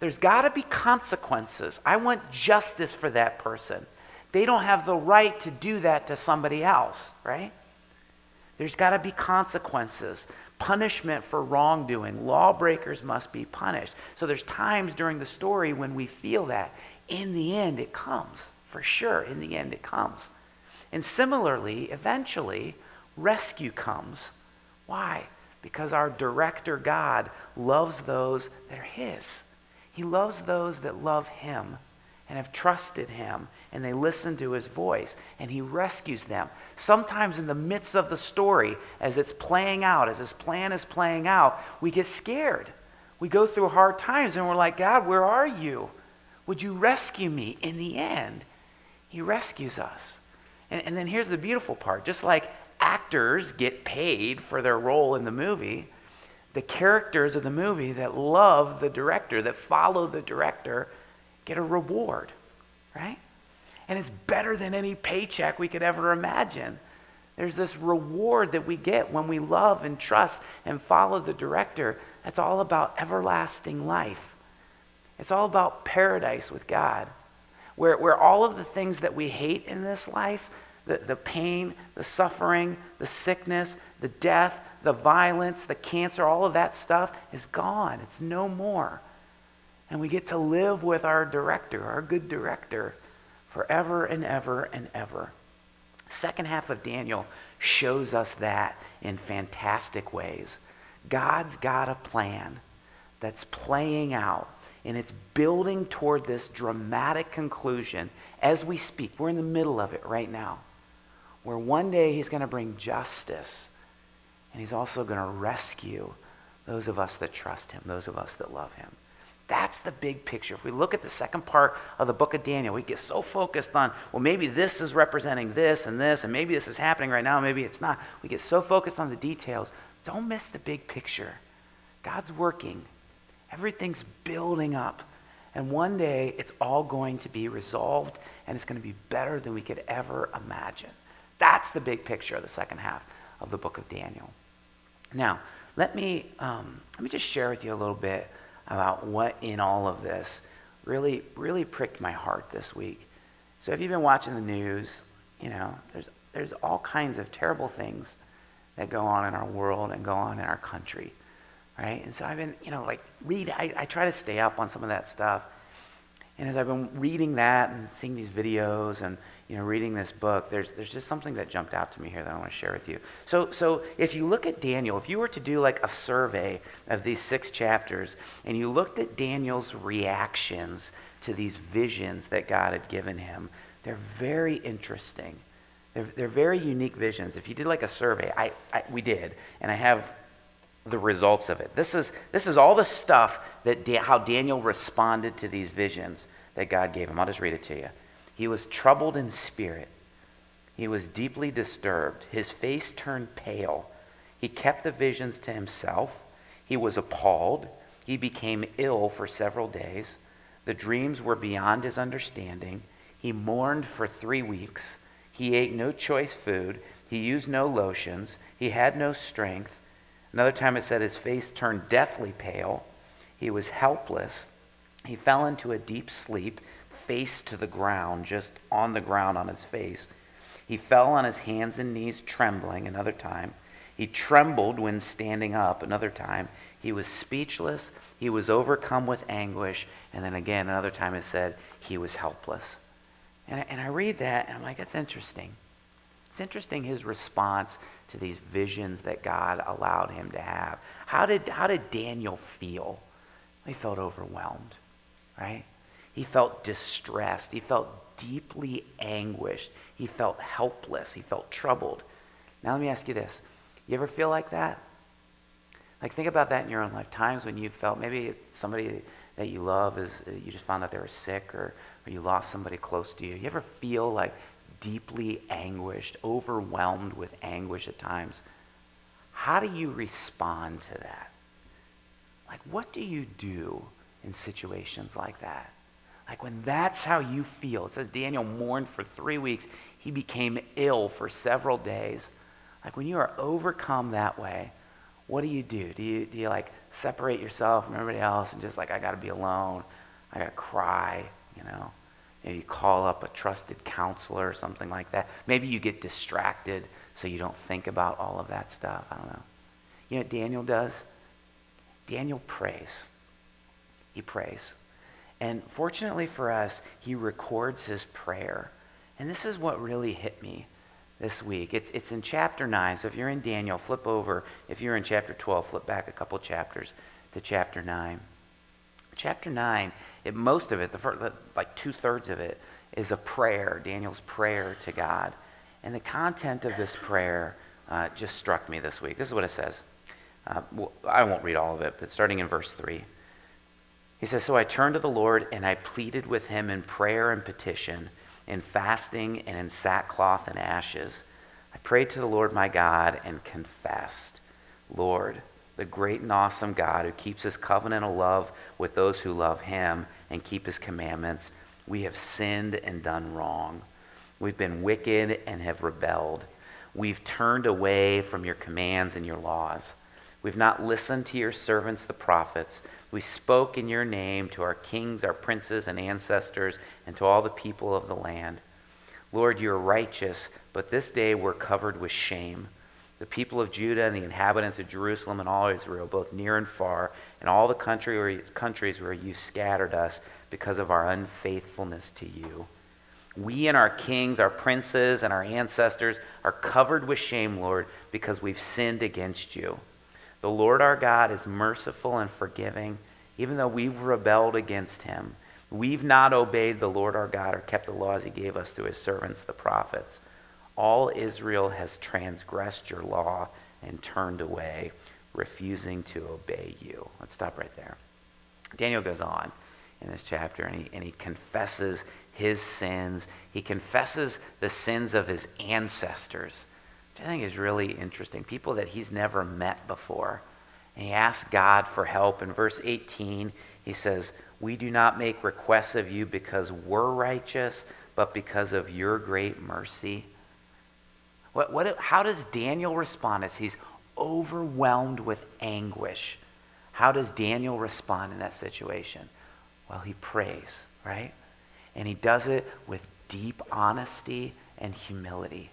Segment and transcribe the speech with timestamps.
[0.00, 1.78] There's got to be consequences.
[1.84, 3.84] I want justice for that person.
[4.32, 7.52] They don't have the right to do that to somebody else, right?
[8.56, 10.26] There's got to be consequences,
[10.58, 12.26] punishment for wrongdoing.
[12.26, 13.94] Lawbreakers must be punished.
[14.16, 16.74] So there's times during the story when we feel that.
[17.08, 18.52] in the end, it comes.
[18.68, 20.30] For sure, in the end, it comes.
[20.92, 22.74] And similarly, eventually,
[23.16, 24.32] rescue comes.
[24.86, 25.26] Why?
[25.62, 29.42] Because our director God loves those that are His.
[29.92, 31.78] He loves those that love Him
[32.28, 36.48] and have trusted Him and they listen to His voice and He rescues them.
[36.76, 40.84] Sometimes in the midst of the story, as it's playing out, as His plan is
[40.84, 42.70] playing out, we get scared.
[43.20, 45.90] We go through hard times and we're like, God, where are you?
[46.46, 47.58] Would you rescue me?
[47.60, 48.44] In the end,
[49.08, 50.20] He rescues us.
[50.70, 52.50] And, and then here's the beautiful part just like
[52.80, 55.88] actors get paid for their role in the movie,
[56.54, 60.88] the characters of the movie that love the director, that follow the director,
[61.44, 62.32] get a reward,
[62.94, 63.18] right?
[63.88, 66.78] And it's better than any paycheck we could ever imagine.
[67.36, 71.98] There's this reward that we get when we love and trust and follow the director.
[72.24, 74.34] That's all about everlasting life.
[75.18, 77.08] It's all about paradise with God,
[77.76, 80.50] where, where all of the things that we hate in this life
[80.88, 86.54] the, the pain, the suffering, the sickness, the death, the violence, the cancer, all of
[86.54, 88.00] that stuff is gone.
[88.00, 89.00] It's no more.
[89.90, 92.94] And we get to live with our director, our good director,
[93.48, 95.32] forever and ever and ever.
[96.10, 97.26] Second half of Daniel
[97.58, 100.58] shows us that in fantastic ways.
[101.08, 102.60] God's got a plan
[103.20, 104.48] that's playing out
[104.84, 109.12] and it's building toward this dramatic conclusion as we speak.
[109.18, 110.60] We're in the middle of it right now
[111.42, 113.68] where one day he's going to bring justice
[114.52, 116.12] and he's also going to rescue
[116.66, 118.90] those of us that trust him, those of us that love him.
[119.48, 120.54] That's the big picture.
[120.54, 123.22] If we look at the second part of the book of Daniel, we get so
[123.22, 127.08] focused on, well, maybe this is representing this and this, and maybe this is happening
[127.08, 127.98] right now, maybe it's not.
[128.22, 129.70] We get so focused on the details.
[130.04, 131.32] Don't miss the big picture.
[132.02, 132.84] God's working,
[133.50, 135.02] everything's building up.
[135.54, 139.40] And one day, it's all going to be resolved, and it's going to be better
[139.40, 140.90] than we could ever imagine.
[141.38, 143.04] That's the big picture of the second half
[143.40, 144.30] of the book of Daniel.
[145.14, 145.40] Now,
[145.76, 148.30] let me, um, let me just share with you a little bit
[148.68, 150.40] about what in all of this
[150.84, 153.06] really, really pricked my heart this week.
[153.60, 155.04] So if you've been watching the news,
[155.40, 158.16] you know, there's, there's all kinds of terrible things
[158.76, 161.12] that go on in our world and go on in our country,
[161.78, 162.04] right?
[162.04, 164.68] And so I've been, you know, like read, I, I try to stay up on
[164.68, 165.42] some of that stuff.
[166.38, 170.12] And as I've been reading that and seeing these videos and, you know, reading this
[170.12, 172.56] book, there's, there's just something that jumped out to me here that I want to
[172.56, 172.98] share with you.
[173.24, 176.60] So, so if you look at Daniel, if you were to do like a survey
[176.86, 182.74] of these six chapters, and you looked at Daniel's reactions to these visions that God
[182.74, 183.48] had given him,
[183.84, 185.34] they're very interesting.
[185.94, 187.34] They're, they're very unique visions.
[187.34, 190.12] If you did like a survey, I, I, we did, and I have
[190.84, 191.74] the results of it.
[191.74, 196.28] This is, this is all the stuff that da- how Daniel responded to these visions
[196.54, 197.18] that God gave him.
[197.18, 197.88] I'll just read it to you.
[198.38, 199.88] He was troubled in spirit.
[200.76, 202.24] He was deeply disturbed.
[202.30, 203.90] His face turned pale.
[204.40, 206.16] He kept the visions to himself.
[206.64, 207.66] He was appalled.
[208.06, 210.18] He became ill for several days.
[210.66, 212.84] The dreams were beyond his understanding.
[213.18, 214.98] He mourned for three weeks.
[215.32, 216.80] He ate no choice food.
[217.10, 218.38] He used no lotions.
[218.56, 219.76] He had no strength.
[220.32, 222.84] Another time it said his face turned deathly pale.
[223.36, 224.46] He was helpless.
[225.04, 226.60] He fell into a deep sleep
[227.08, 230.06] face to the ground, just on the ground on his face.
[230.68, 233.54] He fell on his hands and knees, trembling, another time.
[233.96, 236.48] He trembled when standing up, another time.
[236.80, 237.90] He was speechless.
[238.20, 239.88] He was overcome with anguish.
[240.12, 242.78] And then again, another time it said he was helpless.
[243.48, 245.50] And I, and I read that, and I'm like, that's interesting.
[246.26, 250.78] It's interesting his response to these visions that God allowed him to have.
[251.06, 253.00] How did, how did Daniel feel?
[253.66, 254.74] He felt overwhelmed,
[255.40, 255.64] right?
[256.18, 257.52] He felt distressed.
[257.52, 259.70] He felt deeply anguished.
[259.94, 261.12] He felt helpless.
[261.12, 262.02] He felt troubled.
[262.60, 263.40] Now, let me ask you this.
[263.86, 264.82] You ever feel like that?
[266.02, 267.08] Like, think about that in your own life.
[267.12, 269.00] Times when you felt maybe somebody
[269.36, 271.72] that you love is, uh, you just found out they were sick or,
[272.04, 273.36] or you lost somebody close to you.
[273.36, 274.34] You ever feel like
[274.80, 278.42] deeply anguished, overwhelmed with anguish at times?
[279.30, 281.30] How do you respond to that?
[282.48, 283.84] Like, what do you do
[284.24, 285.74] in situations like that?
[286.28, 287.86] Like when that's how you feel.
[287.86, 289.66] It says Daniel mourned for three weeks.
[289.98, 292.30] He became ill for several days.
[292.84, 294.72] Like when you are overcome that way,
[295.26, 295.92] what do you do?
[295.92, 299.12] Do you, do you like separate yourself from everybody else and just like, I got
[299.12, 299.84] to be alone?
[300.32, 301.24] I got to cry,
[301.56, 301.90] you know?
[302.44, 305.28] Maybe you call up a trusted counselor or something like that.
[305.46, 309.04] Maybe you get distracted so you don't think about all of that stuff.
[309.10, 309.42] I don't know.
[310.08, 311.02] You know what Daniel does?
[312.06, 313.04] Daniel prays.
[314.14, 314.72] He prays.
[315.40, 318.70] And fortunately for us, he records his prayer.
[319.18, 320.66] And this is what really hit me
[321.20, 321.74] this week.
[321.74, 322.96] It's, it's in chapter 9.
[322.96, 324.44] So if you're in Daniel, flip over.
[324.68, 326.92] If you're in chapter 12, flip back a couple chapters
[327.32, 328.20] to chapter 9.
[329.16, 329.90] Chapter 9,
[330.24, 331.20] it, most of it, the first,
[331.56, 332.60] like two thirds of it,
[332.96, 335.34] is a prayer, Daniel's prayer to God.
[335.82, 337.56] And the content of this prayer
[337.88, 339.16] uh, just struck me this week.
[339.16, 339.82] This is what it says.
[340.46, 343.04] Uh, well, I won't read all of it, but starting in verse 3.
[344.18, 347.30] He says, So I turned to the Lord and I pleaded with him in prayer
[347.30, 348.10] and petition,
[348.46, 351.24] in fasting and in sackcloth and ashes.
[351.74, 354.40] I prayed to the Lord my God and confessed,
[354.94, 355.40] Lord,
[355.76, 359.60] the great and awesome God who keeps his covenant of love with those who love
[359.60, 361.52] him and keep his commandments,
[361.86, 363.82] we have sinned and done wrong.
[364.40, 366.44] We've been wicked and have rebelled.
[366.94, 369.94] We've turned away from your commands and your laws.
[370.42, 372.82] We've not listened to your servants, the prophets.
[373.10, 377.40] We spoke in your name to our kings, our princes, and ancestors, and to all
[377.40, 378.60] the people of the land.
[379.32, 382.68] Lord, you're righteous, but this day we're covered with shame.
[383.18, 386.68] The people of Judah and the inhabitants of Jerusalem and all Israel, both near and
[386.68, 392.10] far, and all the country where, countries where you scattered us because of our unfaithfulness
[392.12, 392.66] to you.
[393.36, 398.42] We and our kings, our princes, and our ancestors are covered with shame, Lord, because
[398.42, 399.78] we've sinned against you.
[400.40, 402.98] The Lord our God is merciful and forgiving,
[403.36, 405.36] even though we've rebelled against him.
[405.70, 408.86] We've not obeyed the Lord our God or kept the laws he gave us through
[408.86, 410.18] his servants, the prophets.
[410.76, 413.48] All Israel has transgressed your law
[413.82, 414.92] and turned away,
[415.34, 417.08] refusing to obey you.
[417.20, 417.96] Let's stop right there.
[418.76, 419.50] Daniel goes on
[420.00, 423.26] in this chapter and he, and he confesses his sins.
[423.52, 426.64] He confesses the sins of his ancestors
[427.18, 428.44] which I think is really interesting.
[428.44, 430.42] People that he's never met before.
[430.96, 432.42] And he asks God for help.
[432.42, 433.52] In verse 18,
[433.84, 438.90] he says, We do not make requests of you because we're righteous, but because of
[438.90, 440.26] your great mercy.
[441.52, 443.76] What, what, how does Daniel respond as he's
[444.16, 446.38] overwhelmed with anguish?
[446.92, 449.28] How does Daniel respond in that situation?
[449.88, 451.32] Well, he prays, right?
[451.94, 455.70] And he does it with deep honesty and humility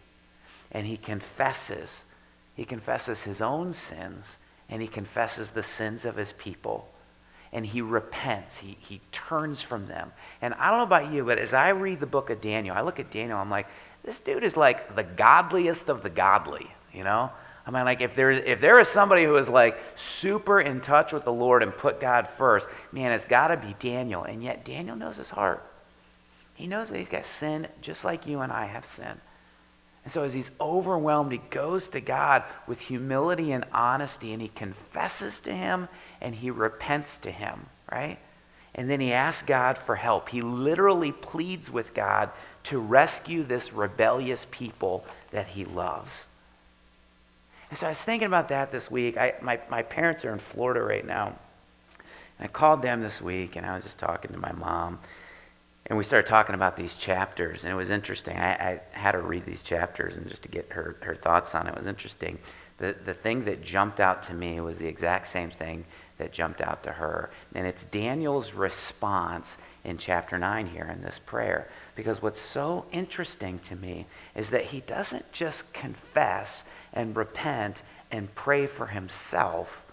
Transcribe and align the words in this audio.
and 0.75 0.85
he 0.85 0.97
confesses. 0.97 2.03
He 2.53 2.65
confesses 2.65 3.23
his 3.23 3.39
own 3.39 3.71
sins 3.71 4.37
and 4.67 4.81
he 4.81 4.89
confesses 4.89 5.51
the 5.51 5.63
sins 5.63 6.03
of 6.03 6.17
his 6.17 6.33
people. 6.33 6.89
And 7.53 7.65
he 7.65 7.81
repents. 7.81 8.59
He, 8.59 8.77
he 8.81 8.99
turns 9.13 9.61
from 9.61 9.85
them. 9.85 10.11
And 10.41 10.53
I 10.55 10.69
don't 10.69 10.79
know 10.79 10.83
about 10.83 11.13
you, 11.13 11.23
but 11.23 11.39
as 11.39 11.53
I 11.53 11.69
read 11.69 12.01
the 12.01 12.05
book 12.05 12.29
of 12.29 12.41
Daniel, 12.41 12.75
I 12.75 12.81
look 12.81 12.99
at 12.99 13.09
Daniel, 13.09 13.37
I'm 13.37 13.49
like, 13.49 13.67
this 14.03 14.19
dude 14.19 14.43
is 14.43 14.57
like 14.57 14.97
the 14.97 15.03
godliest 15.03 15.87
of 15.87 16.03
the 16.03 16.09
godly, 16.09 16.69
you 16.93 17.05
know? 17.05 17.31
I 17.65 17.71
mean, 17.71 17.85
like, 17.85 18.01
if 18.01 18.13
there, 18.13 18.29
is, 18.31 18.43
if 18.45 18.59
there 18.59 18.77
is 18.81 18.89
somebody 18.89 19.23
who 19.23 19.37
is 19.37 19.47
like 19.47 19.79
super 19.95 20.59
in 20.59 20.81
touch 20.81 21.13
with 21.13 21.23
the 21.23 21.31
Lord 21.31 21.63
and 21.63 21.75
put 21.75 22.01
God 22.01 22.27
first, 22.27 22.67
man, 22.91 23.13
it's 23.13 23.25
got 23.25 23.47
to 23.47 23.57
be 23.57 23.75
Daniel. 23.79 24.23
And 24.25 24.43
yet, 24.43 24.65
Daniel 24.65 24.97
knows 24.97 25.15
his 25.15 25.29
heart. 25.29 25.65
He 26.53 26.67
knows 26.67 26.89
that 26.89 26.97
he's 26.97 27.09
got 27.09 27.25
sin 27.25 27.69
just 27.81 28.03
like 28.03 28.27
you 28.27 28.41
and 28.41 28.51
I 28.51 28.65
have 28.65 28.85
sin. 28.85 29.21
And 30.05 30.11
so, 30.11 30.21
as 30.21 30.35
he's 30.35 30.51
overwhelmed, 30.61 31.31
he 31.31 31.39
goes 31.49 31.89
to 31.89 31.99
God 31.99 32.43
with 32.67 32.79
humility 32.79 33.51
and 33.51 33.65
honesty, 33.73 34.33
and 34.33 34.41
he 34.41 34.49
confesses 34.49 35.39
to 35.41 35.51
him 35.51 35.89
and 36.21 36.35
he 36.35 36.51
repents 36.51 37.17
to 37.19 37.31
him, 37.31 37.65
right? 37.91 38.19
And 38.75 38.87
then 38.87 38.99
he 38.99 39.11
asks 39.11 39.47
God 39.47 39.79
for 39.79 39.95
help. 39.95 40.29
He 40.29 40.43
literally 40.43 41.11
pleads 41.11 41.71
with 41.71 41.95
God 41.95 42.29
to 42.65 42.77
rescue 42.77 43.41
this 43.41 43.73
rebellious 43.73 44.45
people 44.51 45.05
that 45.31 45.47
he 45.47 45.65
loves. 45.65 46.27
And 47.71 47.79
so 47.79 47.87
I 47.87 47.89
was 47.89 48.03
thinking 48.03 48.27
about 48.27 48.49
that 48.49 48.71
this 48.71 48.91
week. 48.91 49.17
I, 49.17 49.33
my, 49.41 49.59
my 49.69 49.81
parents 49.81 50.23
are 50.23 50.33
in 50.33 50.39
Florida 50.39 50.81
right 50.81 51.05
now. 51.05 51.27
And 52.37 52.45
I 52.45 52.47
called 52.47 52.83
them 52.83 53.01
this 53.01 53.21
week, 53.21 53.55
and 53.55 53.65
I 53.65 53.73
was 53.73 53.83
just 53.83 53.97
talking 53.97 54.31
to 54.33 54.37
my 54.37 54.51
mom 54.51 54.99
and 55.87 55.97
we 55.97 56.03
started 56.03 56.27
talking 56.27 56.55
about 56.55 56.75
these 56.75 56.95
chapters, 56.95 57.63
and 57.63 57.71
it 57.71 57.75
was 57.75 57.91
interesting. 57.91 58.37
I, 58.37 58.53
I, 58.53 58.81
had 58.91 59.13
her 59.13 59.21
read 59.21 59.45
these 59.45 59.61
chapters 59.61 60.15
and 60.15 60.27
just 60.27 60.41
to 60.43 60.49
get 60.49 60.71
her, 60.71 60.97
her 61.01 61.13
thoughts 61.13 61.53
on 61.53 61.67
it. 61.67 61.71
it 61.71 61.77
was 61.77 61.87
interesting. 61.87 62.39
The, 62.77 62.95
the 63.05 63.13
thing 63.13 63.45
that 63.45 63.63
jumped 63.63 63.99
out 63.99 64.23
to 64.23 64.33
me 64.33 64.59
was 64.61 64.77
the 64.77 64.87
exact 64.87 65.27
same 65.27 65.51
thing 65.51 65.85
that 66.17 66.33
jumped 66.33 66.61
out 66.61 66.81
to 66.83 66.91
her. 66.91 67.29
And 67.53 67.67
it's 67.67 67.83
Daniel's 67.85 68.53
response 68.53 69.57
in 69.83 69.97
chapter 69.97 70.39
9 70.39 70.67
here 70.67 70.85
in 70.85 71.01
this 71.01 71.19
prayer. 71.19 71.69
Because 71.95 72.21
what's 72.21 72.41
so 72.41 72.85
interesting 72.91 73.59
to 73.59 73.75
me 73.75 74.07
is 74.33 74.49
that 74.49 74.65
he 74.65 74.81
doesn't 74.81 75.31
just 75.31 75.71
confess 75.71 76.63
and 76.93 77.15
repent 77.15 77.83
and 78.11 78.33
pray 78.33 78.65
for 78.65 78.87
himself, 78.87 79.85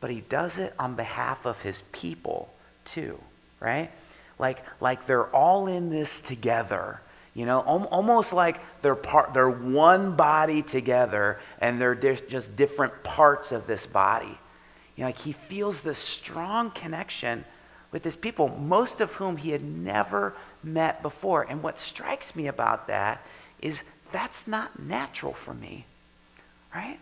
but 0.00 0.10
he 0.10 0.22
does 0.22 0.58
it 0.58 0.72
on 0.78 0.94
behalf 0.94 1.44
of 1.44 1.60
his 1.60 1.82
people 1.92 2.52
too, 2.84 3.18
right? 3.60 3.90
Like, 4.38 4.58
like 4.80 5.06
they're 5.06 5.34
all 5.34 5.66
in 5.66 5.90
this 5.90 6.20
together. 6.20 7.00
You 7.34 7.44
know, 7.44 7.60
almost 7.60 8.32
like 8.32 8.60
they're 8.80 8.94
part, 8.94 9.34
they're 9.34 9.50
one 9.50 10.16
body 10.16 10.62
together, 10.62 11.38
and 11.60 11.78
they're 11.78 11.94
just 11.94 12.56
different 12.56 13.02
parts 13.02 13.52
of 13.52 13.66
this 13.66 13.86
body. 13.86 14.38
You 14.96 15.02
know, 15.02 15.06
like 15.06 15.18
he 15.18 15.32
feels 15.32 15.82
this 15.82 15.98
strong 15.98 16.70
connection 16.70 17.44
with 17.92 18.04
his 18.04 18.16
people, 18.16 18.48
most 18.48 19.02
of 19.02 19.12
whom 19.12 19.36
he 19.36 19.50
had 19.50 19.62
never 19.62 20.34
met 20.62 21.02
before. 21.02 21.42
And 21.42 21.62
what 21.62 21.78
strikes 21.78 22.34
me 22.34 22.46
about 22.46 22.88
that 22.88 23.24
is 23.60 23.84
that's 24.12 24.46
not 24.46 24.78
natural 24.78 25.34
for 25.34 25.52
me, 25.52 25.84
right? 26.74 26.98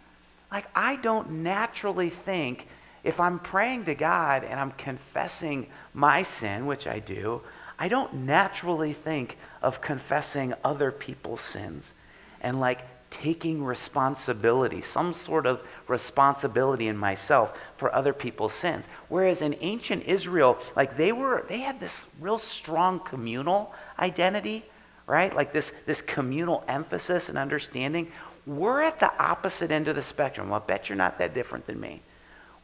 Like 0.51 0.67
I 0.75 0.97
don't 0.97 1.31
naturally 1.31 2.11
think 2.11 2.67
if 3.05 3.21
I'm 3.21 3.39
praying 3.39 3.85
to 3.85 3.95
God 3.95 4.45
and 4.45 4.59
I'm 4.59 4.73
confessing 4.73 5.69
my 5.93 6.23
sin, 6.23 6.67
which 6.67 6.87
I 6.87 6.99
do, 6.99 7.43
I 7.79 7.89
don't 7.89 8.13
naturally 8.15 8.95
think 8.95 9.37
of 9.63 9.81
confessing 9.81 10.55
other 10.65 10.91
people's 10.91 11.43
sins 11.43 11.95
and 12.41 12.61
like 12.61 12.83
taking 13.11 13.63
responsibility, 13.63 14.81
some 14.81 15.13
sort 15.13 15.47
of 15.47 15.63
responsibility 15.87 16.89
in 16.89 16.97
myself 16.97 17.57
for 17.77 17.95
other 17.95 18.13
people's 18.13 18.55
sins. 18.55 18.89
Whereas 19.09 19.43
in 19.43 19.55
ancient 19.61 20.05
Israel, 20.05 20.59
like 20.75 20.97
they 20.97 21.13
were, 21.13 21.45
they 21.49 21.61
had 21.61 21.79
this 21.79 22.07
real 22.21 22.39
strong 22.39 23.01
communal 23.01 23.73
identity, 23.99 24.65
right? 25.07 25.35
Like 25.35 25.53
this, 25.53 25.73
this 25.87 26.01
communal 26.03 26.65
emphasis 26.67 27.29
and 27.29 27.39
understanding. 27.39 28.11
We're 28.47 28.83
at 28.83 28.99
the 28.99 29.13
opposite 29.23 29.71
end 29.71 29.89
of 29.89 29.95
the 29.95 30.03
spectrum. 30.03 30.49
Well, 30.49 30.63
I 30.63 30.67
bet 30.67 30.89
you're 30.89 30.97
not 30.97 31.19
that 31.19 31.35
different 31.35 31.67
than 31.67 31.79
me. 31.79 32.03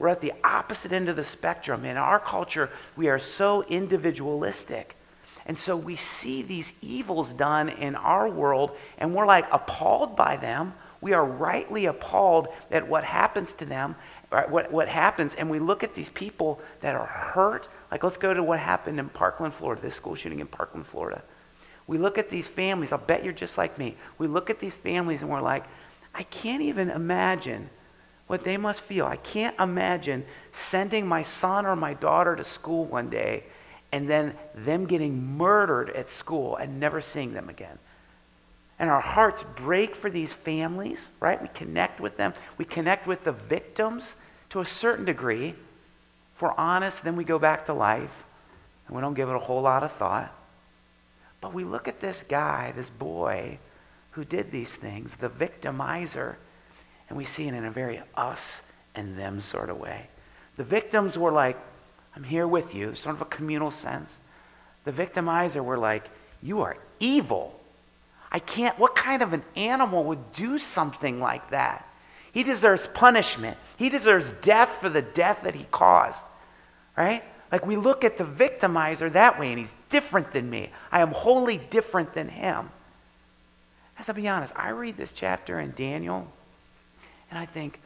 We're 0.01 0.09
at 0.09 0.23
the 0.23 0.33
opposite 0.43 0.93
end 0.93 1.11
of 1.11 1.17
the 1.17 1.23
spectrum. 1.23 1.85
In 1.85 1.99
our 1.99 2.19
culture, 2.19 2.71
we 2.97 3.09
are 3.09 3.19
so 3.19 3.63
individualistic. 3.65 4.97
And 5.45 5.59
so 5.59 5.77
we 5.77 5.95
see 5.95 6.41
these 6.41 6.73
evils 6.81 7.35
done 7.35 7.69
in 7.69 7.95
our 7.97 8.27
world, 8.27 8.77
and 8.97 9.15
we're 9.15 9.27
like 9.27 9.47
appalled 9.53 10.17
by 10.17 10.39
them. 10.39 10.73
We 11.03 11.13
are 11.13 11.25
rightly 11.25 11.85
appalled 11.85 12.49
at 12.71 12.89
what 12.89 13.05
happens 13.05 13.53
to 13.55 13.67
them. 13.67 13.95
what, 14.31 14.73
what 14.73 14.89
happens, 14.89 15.35
and 15.35 15.51
we 15.51 15.59
look 15.59 15.85
at 15.85 15.95
these 15.95 16.09
people 16.09 16.61
that 16.81 16.95
are 16.95 17.07
hurt. 17.07 17.69
Like, 17.91 18.03
let's 18.03 18.17
go 18.17 18.33
to 18.33 18.43
what 18.43 18.59
happened 18.59 18.99
in 18.99 19.11
Parkland, 19.11 19.53
Florida, 19.53 19.83
this 19.83 19.97
school 19.97 20.15
shooting 20.15 20.41
in 20.41 20.47
Parkland, 20.47 20.87
Florida. 20.87 21.23
We 21.87 21.99
look 21.99 22.17
at 22.17 22.31
these 22.31 22.49
families, 22.49 22.91
I'll 22.91 22.99
bet 22.99 23.23
you're 23.23 23.35
just 23.35 23.59
like 23.59 23.77
me. 23.77 23.97
We 24.17 24.29
look 24.29 24.49
at 24.49 24.61
these 24.61 24.79
families 24.79 25.21
and 25.21 25.31
we're 25.31 25.43
like, 25.43 25.65
I 26.15 26.23
can't 26.23 26.63
even 26.63 26.89
imagine 26.89 27.69
what 28.31 28.45
they 28.45 28.57
must 28.57 28.83
feel. 28.83 29.07
I 29.07 29.17
can't 29.17 29.59
imagine 29.59 30.25
sending 30.53 31.05
my 31.05 31.21
son 31.21 31.67
or 31.67 31.75
my 31.75 31.95
daughter 31.95 32.37
to 32.37 32.45
school 32.45 32.85
one 32.85 33.11
day 33.11 33.43
and 33.91 34.09
then 34.09 34.37
them 34.55 34.87
getting 34.87 35.37
murdered 35.37 35.91
at 35.91 36.09
school 36.09 36.55
and 36.55 36.79
never 36.79 37.01
seeing 37.01 37.33
them 37.33 37.49
again. 37.49 37.77
And 38.79 38.89
our 38.89 39.01
hearts 39.01 39.45
break 39.57 39.97
for 39.97 40.11
these 40.11 40.33
families, 40.33 41.11
right? 41.19 41.43
We 41.43 41.49
connect 41.49 41.99
with 41.99 42.19
them. 42.19 42.33
We 42.57 42.65
connect 42.65 43.09
with 43.09 43.25
the 43.25 43.33
victims 43.33 44.17
to 44.51 44.61
a 44.61 44.65
certain 44.65 45.05
degree. 45.05 45.57
If 46.37 46.43
we're 46.43 46.53
honest, 46.53 47.03
then 47.03 47.17
we 47.17 47.25
go 47.25 47.41
back 47.41 47.67
to 47.67 47.75
life 47.75 48.27
and 48.87 48.95
we 48.95 49.03
don't 49.03 49.15
give 49.15 49.29
it 49.29 49.35
a 49.35 49.41
whole 49.41 49.63
lot 49.63 49.83
of 49.83 49.91
thought. 49.91 50.33
But 51.41 51.53
we 51.53 51.65
look 51.65 51.89
at 51.89 51.99
this 51.99 52.23
guy, 52.23 52.73
this 52.77 52.91
boy 52.91 53.59
who 54.13 54.25
did 54.25 54.53
these 54.53 54.73
things, 54.73 55.17
the 55.17 55.29
victimizer, 55.29 56.37
and 57.11 57.19
we 57.19 57.25
see 57.25 57.47
it 57.47 57.53
in 57.53 57.65
a 57.67 57.71
very 57.71 58.01
us 58.15 58.63
and 58.95 59.19
them 59.19 59.41
sort 59.41 59.69
of 59.69 59.79
way. 59.79 60.09
The 60.57 60.65
victims 60.65 61.19
were 61.19 61.33
like, 61.33 61.59
I'm 62.17 62.25
here 62.25 62.49
with 62.49 62.75
you, 62.75 62.95
sort 62.95 63.17
of 63.17 63.23
a 63.23 63.27
communal 63.27 63.71
sense. 63.71 64.19
The 64.85 64.93
victimizer 64.93 65.63
were 65.63 65.77
like, 65.77 66.09
You 66.41 66.63
are 66.63 66.79
evil. 66.99 67.61
I 68.33 68.39
can't, 68.39 68.79
what 68.79 68.95
kind 68.95 69.23
of 69.23 69.33
an 69.33 69.43
animal 69.57 70.05
would 70.05 70.33
do 70.35 70.59
something 70.59 71.21
like 71.21 71.51
that? 71.51 71.85
He 72.33 72.45
deserves 72.45 72.87
punishment. 72.87 73.59
He 73.77 73.89
deserves 73.89 74.33
death 74.41 74.71
for 74.81 74.89
the 74.89 75.03
death 75.03 75.43
that 75.43 75.57
he 75.57 75.67
caused. 75.73 76.25
Right? 76.97 77.25
Like 77.51 77.67
we 77.67 77.75
look 77.77 78.05
at 78.05 78.19
the 78.19 78.25
victimizer 78.25 79.13
that 79.13 79.41
way, 79.41 79.49
and 79.49 79.59
he's 79.59 79.75
different 79.89 80.31
than 80.31 80.49
me. 80.49 80.71
I 80.93 81.01
am 81.01 81.11
wholly 81.11 81.59
different 81.59 82.13
than 82.15 82.29
him. 82.29 82.71
As 83.99 84.09
I'll 84.09 84.15
be 84.15 84.29
honest, 84.29 84.55
I 84.57 84.69
read 84.69 84.97
this 84.97 85.13
chapter 85.13 85.59
in 85.59 85.73
Daniel, 85.73 86.31
and 87.31 87.39
I 87.39 87.47
think, 87.47 87.81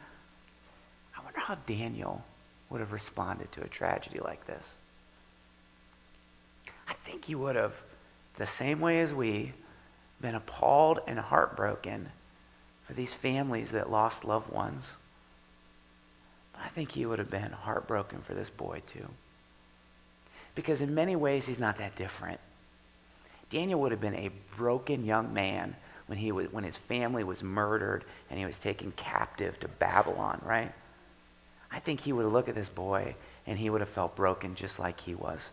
I 1.17 1.23
wonder 1.23 1.39
how 1.39 1.55
Daniel 1.67 2.23
would 2.69 2.79
have 2.79 2.91
responded 2.91 3.51
to 3.53 3.63
a 3.63 3.67
tragedy 3.67 4.19
like 4.19 4.45
this. 4.47 4.77
I 6.87 6.93
think 6.93 7.25
he 7.25 7.35
would 7.35 7.55
have, 7.55 7.75
the 8.37 8.47
same 8.47 8.81
way 8.81 8.99
as 9.01 9.13
we, 9.13 9.53
been 10.21 10.35
appalled 10.35 10.99
and 11.07 11.19
heartbroken 11.19 12.09
for 12.85 12.93
these 12.93 13.13
families 13.13 13.71
that 13.71 13.91
lost 13.91 14.25
loved 14.25 14.51
ones. 14.51 14.97
But 16.53 16.63
I 16.63 16.69
think 16.69 16.91
he 16.91 17.05
would 17.05 17.19
have 17.19 17.29
been 17.29 17.51
heartbroken 17.51 18.21
for 18.21 18.33
this 18.33 18.49
boy 18.49 18.81
too. 18.87 19.07
Because 20.53 20.81
in 20.81 20.95
many 20.95 21.15
ways, 21.15 21.45
he's 21.45 21.59
not 21.59 21.77
that 21.79 21.95
different. 21.95 22.39
Daniel 23.49 23.79
would 23.81 23.91
have 23.91 24.01
been 24.01 24.15
a 24.15 24.31
broken 24.55 25.05
young 25.05 25.33
man 25.33 25.75
when, 26.07 26.17
he 26.17 26.31
was, 26.31 26.51
when 26.51 26.63
his 26.63 26.77
family 26.77 27.23
was 27.23 27.43
murdered 27.43 28.03
and 28.29 28.39
he 28.39 28.45
was 28.45 28.59
taken 28.59 28.91
captive 28.95 29.59
to 29.59 29.67
Babylon, 29.67 30.41
right? 30.43 30.71
I 31.71 31.79
think 31.79 32.01
he 32.01 32.13
would 32.13 32.23
have 32.23 32.31
looked 32.31 32.49
at 32.49 32.55
this 32.55 32.69
boy 32.69 33.15
and 33.47 33.57
he 33.57 33.69
would 33.69 33.81
have 33.81 33.89
felt 33.89 34.15
broken 34.15 34.55
just 34.55 34.79
like 34.79 34.99
he 34.99 35.15
was. 35.15 35.51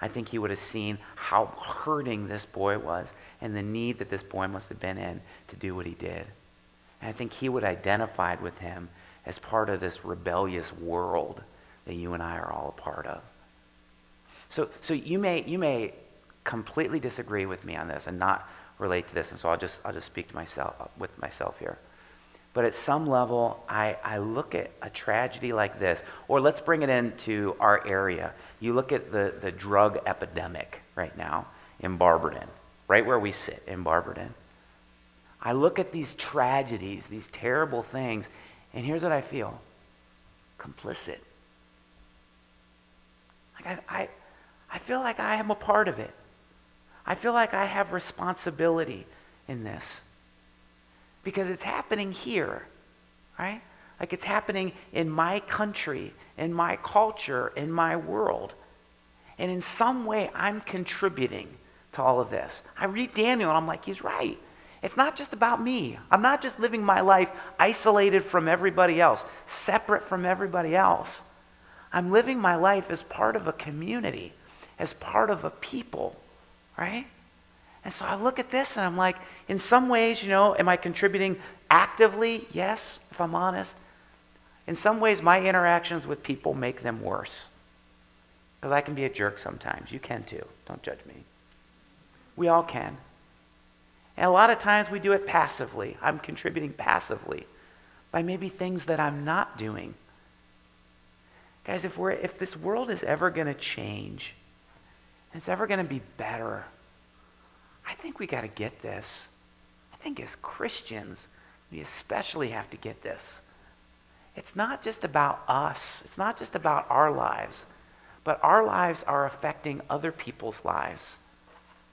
I 0.00 0.08
think 0.08 0.28
he 0.28 0.38
would 0.38 0.50
have 0.50 0.58
seen 0.58 0.98
how 1.14 1.46
hurting 1.46 2.26
this 2.26 2.46
boy 2.46 2.78
was 2.78 3.12
and 3.40 3.54
the 3.54 3.62
need 3.62 3.98
that 3.98 4.08
this 4.08 4.22
boy 4.22 4.46
must 4.48 4.70
have 4.70 4.80
been 4.80 4.98
in 4.98 5.20
to 5.48 5.56
do 5.56 5.74
what 5.74 5.86
he 5.86 5.92
did. 5.92 6.26
And 7.00 7.08
I 7.08 7.12
think 7.12 7.32
he 7.32 7.48
would 7.48 7.62
have 7.62 7.76
identified 7.76 8.40
with 8.40 8.58
him 8.58 8.88
as 9.26 9.38
part 9.38 9.68
of 9.68 9.80
this 9.80 10.04
rebellious 10.04 10.72
world 10.72 11.42
that 11.84 11.94
you 11.94 12.14
and 12.14 12.22
I 12.22 12.38
are 12.38 12.50
all 12.50 12.74
a 12.76 12.80
part 12.80 13.06
of. 13.06 13.22
So, 14.48 14.70
so 14.80 14.94
you, 14.94 15.18
may, 15.18 15.44
you 15.44 15.58
may 15.58 15.92
completely 16.44 16.98
disagree 16.98 17.46
with 17.46 17.64
me 17.64 17.76
on 17.76 17.88
this 17.88 18.06
and 18.06 18.18
not 18.18 18.48
relate 18.80 19.06
to 19.08 19.14
this, 19.14 19.30
and 19.30 19.38
so 19.38 19.48
I'll 19.48 19.58
just, 19.58 19.80
I'll 19.84 19.92
just 19.92 20.06
speak 20.06 20.28
to 20.28 20.34
myself, 20.34 20.74
with 20.98 21.16
myself 21.20 21.58
here. 21.58 21.78
But 22.52 22.64
at 22.64 22.74
some 22.74 23.06
level, 23.06 23.62
I, 23.68 23.96
I 24.02 24.18
look 24.18 24.56
at 24.56 24.70
a 24.82 24.90
tragedy 24.90 25.52
like 25.52 25.78
this, 25.78 26.02
or 26.26 26.40
let's 26.40 26.60
bring 26.60 26.82
it 26.82 26.88
into 26.88 27.54
our 27.60 27.86
area. 27.86 28.32
You 28.58 28.72
look 28.72 28.90
at 28.90 29.12
the, 29.12 29.34
the 29.40 29.52
drug 29.52 30.00
epidemic 30.06 30.80
right 30.96 31.16
now 31.16 31.46
in 31.78 31.96
Barberton, 31.96 32.48
right 32.88 33.06
where 33.06 33.20
we 33.20 33.30
sit 33.30 33.62
in 33.68 33.84
Barberton. 33.84 34.34
I 35.40 35.52
look 35.52 35.78
at 35.78 35.92
these 35.92 36.14
tragedies, 36.14 37.06
these 37.06 37.28
terrible 37.28 37.82
things, 37.82 38.28
and 38.74 38.84
here's 38.84 39.02
what 39.02 39.12
I 39.12 39.20
feel 39.20 39.60
complicit. 40.58 41.18
Like 43.54 43.78
I, 43.88 44.00
I, 44.00 44.08
I 44.72 44.78
feel 44.78 45.00
like 45.00 45.20
I 45.20 45.36
am 45.36 45.50
a 45.50 45.54
part 45.54 45.86
of 45.86 45.98
it. 45.98 46.12
I 47.06 47.14
feel 47.14 47.32
like 47.32 47.54
I 47.54 47.64
have 47.64 47.92
responsibility 47.92 49.06
in 49.48 49.64
this 49.64 50.02
because 51.22 51.48
it's 51.48 51.62
happening 51.62 52.12
here, 52.12 52.66
right? 53.38 53.60
Like 53.98 54.12
it's 54.12 54.24
happening 54.24 54.72
in 54.92 55.10
my 55.10 55.40
country, 55.40 56.12
in 56.38 56.52
my 56.52 56.76
culture, 56.76 57.52
in 57.56 57.70
my 57.70 57.96
world. 57.96 58.54
And 59.38 59.50
in 59.50 59.60
some 59.60 60.06
way, 60.06 60.30
I'm 60.34 60.60
contributing 60.60 61.48
to 61.92 62.02
all 62.02 62.20
of 62.20 62.30
this. 62.30 62.62
I 62.78 62.86
read 62.86 63.14
Daniel 63.14 63.50
and 63.50 63.56
I'm 63.56 63.66
like, 63.66 63.84
he's 63.84 64.02
right. 64.02 64.38
It's 64.82 64.96
not 64.96 65.16
just 65.16 65.32
about 65.32 65.62
me. 65.62 65.98
I'm 66.10 66.22
not 66.22 66.40
just 66.40 66.58
living 66.58 66.82
my 66.82 67.02
life 67.02 67.30
isolated 67.58 68.24
from 68.24 68.48
everybody 68.48 69.00
else, 69.00 69.24
separate 69.44 70.04
from 70.04 70.24
everybody 70.24 70.74
else. 70.74 71.22
I'm 71.92 72.10
living 72.10 72.38
my 72.38 72.54
life 72.54 72.90
as 72.90 73.02
part 73.02 73.36
of 73.36 73.48
a 73.48 73.52
community 73.52 74.32
as 74.80 74.94
part 74.94 75.28
of 75.30 75.44
a 75.44 75.50
people, 75.50 76.16
right? 76.80 77.06
And 77.84 77.92
so 77.92 78.04
I 78.04 78.16
look 78.16 78.38
at 78.38 78.50
this 78.50 78.76
and 78.76 78.84
I'm 78.84 78.96
like, 78.96 79.16
in 79.48 79.58
some 79.58 79.88
ways, 79.88 80.22
you 80.22 80.30
know, 80.30 80.56
am 80.58 80.68
I 80.68 80.76
contributing 80.76 81.38
actively? 81.70 82.48
Yes, 82.50 82.98
if 83.10 83.20
I'm 83.20 83.34
honest. 83.34 83.76
In 84.66 84.76
some 84.76 85.00
ways, 85.00 85.22
my 85.22 85.40
interactions 85.44 86.06
with 86.06 86.22
people 86.22 86.54
make 86.54 86.82
them 86.82 87.02
worse. 87.02 87.48
Because 88.58 88.72
I 88.72 88.80
can 88.80 88.94
be 88.94 89.04
a 89.04 89.08
jerk 89.08 89.38
sometimes. 89.38 89.92
You 89.92 89.98
can 89.98 90.24
too. 90.24 90.44
Don't 90.66 90.82
judge 90.82 90.98
me. 91.06 91.14
We 92.36 92.48
all 92.48 92.62
can. 92.62 92.96
And 94.16 94.26
a 94.26 94.30
lot 94.30 94.50
of 94.50 94.58
times 94.58 94.90
we 94.90 94.98
do 94.98 95.12
it 95.12 95.26
passively. 95.26 95.96
I'm 96.02 96.18
contributing 96.18 96.72
passively 96.72 97.46
by 98.10 98.22
maybe 98.22 98.48
things 98.48 98.86
that 98.86 99.00
I'm 99.00 99.24
not 99.24 99.56
doing. 99.56 99.94
Guys, 101.64 101.84
if, 101.84 101.96
we're, 101.96 102.10
if 102.10 102.38
this 102.38 102.56
world 102.56 102.90
is 102.90 103.02
ever 103.02 103.30
going 103.30 103.46
to 103.46 103.54
change, 103.54 104.34
it's 105.34 105.48
ever 105.48 105.66
going 105.66 105.78
to 105.78 105.84
be 105.84 106.02
better, 106.16 106.64
I 107.86 107.94
think 107.94 108.18
we 108.18 108.26
got 108.26 108.42
to 108.42 108.48
get 108.48 108.82
this. 108.82 109.28
I 109.92 109.96
think 109.96 110.20
as 110.20 110.36
Christians, 110.36 111.28
we 111.70 111.80
especially 111.80 112.50
have 112.50 112.70
to 112.70 112.76
get 112.76 113.02
this. 113.02 113.40
It's 114.36 114.56
not 114.56 114.82
just 114.82 115.04
about 115.04 115.42
us, 115.48 116.02
it's 116.04 116.16
not 116.16 116.38
just 116.38 116.54
about 116.54 116.86
our 116.88 117.10
lives, 117.10 117.66
but 118.24 118.38
our 118.42 118.64
lives 118.64 119.02
are 119.04 119.26
affecting 119.26 119.80
other 119.90 120.12
people's 120.12 120.64
lives, 120.64 121.18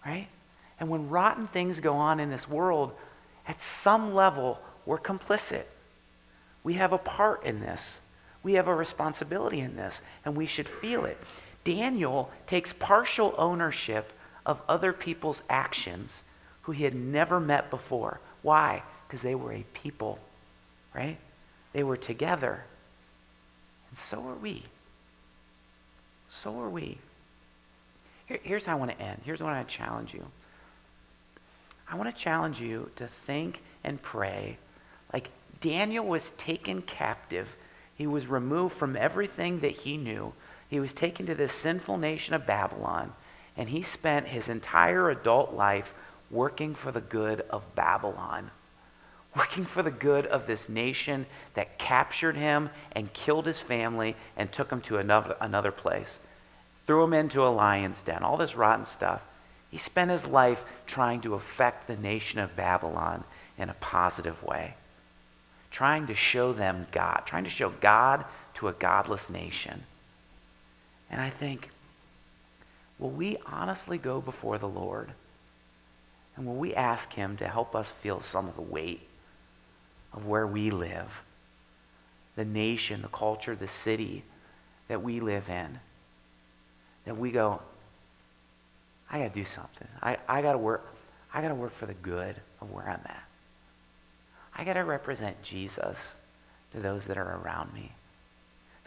right? 0.06 0.28
And 0.80 0.90
when 0.90 1.10
rotten 1.10 1.48
things 1.48 1.80
go 1.80 1.94
on 1.94 2.20
in 2.20 2.30
this 2.30 2.48
world, 2.48 2.94
at 3.48 3.62
some 3.62 4.14
level, 4.14 4.60
we're 4.86 5.00
complicit. 5.00 5.64
We 6.64 6.74
have 6.74 6.94
a 6.94 6.98
part 6.98 7.44
in 7.44 7.60
this. 7.60 8.02
We 8.44 8.54
have 8.54 8.68
a 8.68 8.76
responsibility 8.76 9.60
in 9.60 9.76
this, 9.76 10.02
and 10.24 10.36
we 10.36 10.46
should 10.46 10.70
feel 10.70 11.06
it. 11.06 11.18
Daniel 11.68 12.32
takes 12.46 12.72
partial 12.72 13.36
ownership 13.38 14.14
of 14.46 14.62
other 14.70 14.94
people's 14.94 15.42
actions 15.50 16.24
who 16.62 16.72
he 16.72 16.86
had 16.86 16.96
never 16.96 17.42
met 17.42 17.70
before. 17.70 18.22
Why? 18.42 18.84
Because 19.06 19.22
they 19.22 19.36
were 19.36 19.52
a 19.52 19.66
people, 19.74 20.18
right? 20.96 21.18
They 21.74 21.84
were 21.84 21.98
together. 21.98 22.64
And 23.90 24.00
so 24.00 24.26
are 24.30 24.36
we. 24.36 24.64
So 26.30 26.58
are 26.58 26.70
we. 26.70 27.00
Here, 28.28 28.40
here's 28.44 28.66
how 28.66 28.72
I 28.72 28.76
want 28.76 28.92
to 28.92 29.02
end. 29.02 29.20
Here's 29.26 29.42
what 29.42 29.50
I 29.50 29.58
want 29.58 29.68
to 29.68 29.76
challenge 29.76 30.14
you. 30.14 30.26
I 31.92 31.98
want 31.98 32.16
to 32.16 32.22
challenge 32.22 32.62
you 32.62 32.90
to 32.96 33.08
think 33.08 33.62
and 33.84 34.02
pray 34.02 34.58
like 35.12 35.30
Daniel 35.60 36.06
was 36.06 36.32
taken 36.38 36.82
captive. 36.82 37.58
He 37.96 38.08
was 38.08 38.26
removed 38.26 38.74
from 38.74 38.96
everything 38.96 39.60
that 39.60 39.72
he 39.72 39.98
knew 39.98 40.32
he 40.68 40.80
was 40.80 40.94
taken 40.94 41.26
to 41.26 41.36
this 41.36 41.54
sinful 41.54 41.98
nation 41.98 42.34
of 42.34 42.46
Babylon, 42.46 43.14
and 43.56 43.70
he 43.70 43.82
spent 43.82 44.28
his 44.28 44.50
entire 44.50 45.10
adult 45.10 45.54
life 45.54 45.94
working 46.30 46.76
for 46.76 46.92
the 46.92 47.02
good 47.02 47.42
of 47.50 47.76
Babylon, 47.76 48.52
working 49.36 49.66
for 49.66 49.82
the 49.82 49.92
good 49.92 50.26
of 50.28 50.48
this 50.48 50.68
nation 50.68 51.26
that 51.54 51.78
captured 51.78 52.36
him 52.36 52.70
and 52.92 53.14
killed 53.14 53.46
his 53.46 53.60
family 53.60 54.16
and 54.36 54.52
took 54.52 54.72
him 54.72 54.82
to 54.82 54.98
another, 54.98 55.36
another 55.40 55.72
place, 55.72 56.20
threw 56.86 57.04
him 57.04 57.14
into 57.14 57.46
a 57.46 57.50
lion's 57.50 58.02
den, 58.02 58.24
all 58.24 58.38
this 58.38 58.56
rotten 58.56 58.86
stuff. 58.86 59.22
He 59.70 59.78
spent 59.78 60.12
his 60.12 60.26
life 60.26 60.66
trying 60.86 61.22
to 61.22 61.34
affect 61.34 61.88
the 61.88 61.98
nation 61.98 62.40
of 62.40 62.56
Babylon 62.56 63.24
in 63.58 63.70
a 63.70 63.76
positive 63.76 64.42
way 64.44 64.76
trying 65.72 66.08
to 66.08 66.16
show 66.16 66.54
them 66.54 66.88
God, 66.92 67.22
trying 67.26 67.44
to 67.44 67.50
show 67.50 67.70
God 67.70 68.26
to 68.56 68.68
a 68.68 68.74
godless 68.74 69.30
nation. 69.30 69.84
And 71.10 71.22
I 71.22 71.30
think, 71.30 71.70
will 73.00 73.10
we 73.10 73.38
honestly 73.46 73.98
go 73.98 74.22
before 74.22 74.58
the 74.58 74.68
Lord? 74.68 75.12
And 76.36 76.46
will 76.46 76.56
we 76.56 76.74
ask 76.76 77.14
Him 77.14 77.38
to 77.38 77.48
help 77.48 77.76
us 77.76 77.92
feel 77.92 78.22
some 78.22 78.48
of 78.48 78.56
the 78.56 78.62
weight 78.62 79.02
of 80.14 80.26
where 80.26 80.46
we 80.46 80.70
live, 80.70 81.24
the 82.36 82.46
nation, 82.46 83.02
the 83.02 83.08
culture, 83.08 83.56
the 83.56 83.68
city 83.68 84.24
that 84.88 85.02
we 85.02 85.20
live 85.20 85.50
in? 85.50 85.80
That 87.06 87.18
we 87.18 87.32
go, 87.32 87.62
I 89.10 89.20
got 89.20 89.34
to 89.34 89.40
do 89.40 89.46
something. 89.46 89.88
I, 90.02 90.18
I 90.28 90.42
got 90.42 90.54
to 90.54 90.58
work. 90.58 90.94
I 91.34 91.42
got 91.42 91.50
to 91.50 91.56
work 91.56 91.74
for 91.74 91.86
the 91.86 91.94
good 91.94 92.36
of 92.62 92.72
where 92.72 92.86
I'm 92.86 93.02
at. 93.06 93.24
I 94.56 94.64
got 94.64 94.74
to 94.74 94.82
represent 94.82 95.42
Jesus 95.44 96.16
to 96.74 96.80
those 96.80 97.06
that 97.06 97.18
are 97.18 97.40
around 97.42 97.74
me. 97.74 97.94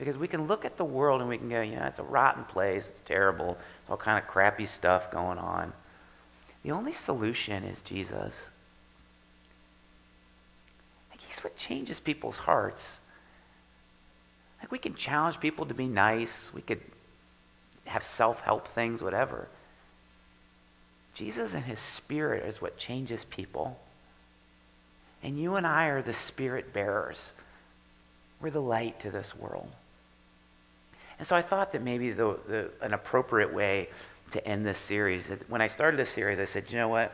Because 0.00 0.16
we 0.16 0.28
can 0.28 0.46
look 0.46 0.64
at 0.64 0.78
the 0.78 0.84
world 0.84 1.20
and 1.20 1.28
we 1.28 1.36
can 1.36 1.50
go, 1.50 1.60
you 1.60 1.76
know, 1.76 1.84
it's 1.84 1.98
a 1.98 2.02
rotten 2.02 2.44
place, 2.44 2.88
it's 2.88 3.02
terrible, 3.02 3.58
it's 3.82 3.90
all 3.90 3.98
kind 3.98 4.18
of 4.18 4.26
crappy 4.26 4.64
stuff 4.64 5.10
going 5.10 5.36
on. 5.36 5.74
The 6.62 6.70
only 6.70 6.92
solution 6.92 7.64
is 7.64 7.82
Jesus. 7.82 8.46
Like 11.10 11.20
he's 11.20 11.44
what 11.44 11.54
changes 11.54 12.00
people's 12.00 12.38
hearts. 12.38 12.98
Like 14.62 14.72
we 14.72 14.78
can 14.78 14.94
challenge 14.94 15.38
people 15.38 15.66
to 15.66 15.74
be 15.74 15.86
nice, 15.86 16.50
we 16.54 16.62
could 16.62 16.80
have 17.84 18.02
self-help 18.02 18.68
things, 18.68 19.02
whatever. 19.02 19.48
Jesus 21.12 21.52
and 21.52 21.64
his 21.64 21.78
spirit 21.78 22.46
is 22.46 22.62
what 22.62 22.78
changes 22.78 23.24
people. 23.24 23.78
And 25.22 25.38
you 25.38 25.56
and 25.56 25.66
I 25.66 25.88
are 25.88 26.00
the 26.00 26.14
spirit 26.14 26.72
bearers. 26.72 27.34
We're 28.40 28.48
the 28.48 28.62
light 28.62 28.98
to 29.00 29.10
this 29.10 29.36
world. 29.36 29.68
And 31.20 31.26
so 31.26 31.36
I 31.36 31.42
thought 31.42 31.72
that 31.72 31.82
maybe 31.82 32.12
the, 32.12 32.38
the, 32.48 32.70
an 32.80 32.94
appropriate 32.94 33.52
way 33.52 33.90
to 34.30 34.44
end 34.48 34.64
this 34.64 34.78
series, 34.78 35.30
when 35.48 35.60
I 35.60 35.66
started 35.66 36.00
this 36.00 36.08
series, 36.08 36.38
I 36.38 36.46
said, 36.46 36.72
you 36.72 36.78
know 36.78 36.88
what? 36.88 37.12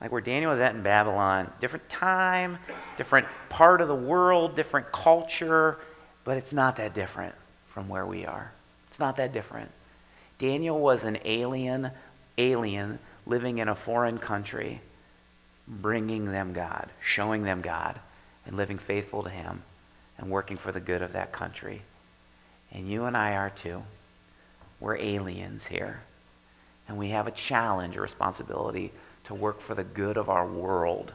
Like 0.00 0.12
where 0.12 0.20
Daniel 0.20 0.52
was 0.52 0.60
at 0.60 0.76
in 0.76 0.84
Babylon, 0.84 1.50
different 1.58 1.88
time, 1.88 2.60
different 2.96 3.26
part 3.48 3.80
of 3.80 3.88
the 3.88 3.94
world, 3.94 4.54
different 4.54 4.92
culture, 4.92 5.78
but 6.22 6.36
it's 6.36 6.52
not 6.52 6.76
that 6.76 6.94
different 6.94 7.34
from 7.70 7.88
where 7.88 8.06
we 8.06 8.24
are. 8.24 8.52
It's 8.86 9.00
not 9.00 9.16
that 9.16 9.32
different. 9.32 9.72
Daniel 10.38 10.78
was 10.78 11.02
an 11.02 11.18
alien, 11.24 11.90
alien 12.38 13.00
living 13.26 13.58
in 13.58 13.68
a 13.68 13.74
foreign 13.74 14.18
country 14.18 14.80
bringing 15.66 16.30
them 16.30 16.52
God, 16.52 16.88
showing 17.04 17.42
them 17.42 17.62
God, 17.62 17.98
and 18.46 18.56
living 18.56 18.78
faithful 18.78 19.24
to 19.24 19.30
Him 19.30 19.64
and 20.18 20.30
working 20.30 20.56
for 20.56 20.70
the 20.70 20.80
good 20.80 21.02
of 21.02 21.14
that 21.14 21.32
country. 21.32 21.82
And 22.72 22.88
you 22.88 23.04
and 23.04 23.16
I 23.16 23.34
are 23.34 23.50
too. 23.50 23.82
We're 24.80 24.96
aliens 24.96 25.66
here. 25.66 26.02
And 26.88 26.98
we 26.98 27.10
have 27.10 27.26
a 27.26 27.32
challenge, 27.32 27.96
a 27.96 28.00
responsibility 28.00 28.92
to 29.24 29.34
work 29.34 29.60
for 29.60 29.74
the 29.74 29.84
good 29.84 30.16
of 30.16 30.28
our 30.28 30.46
world 30.46 31.12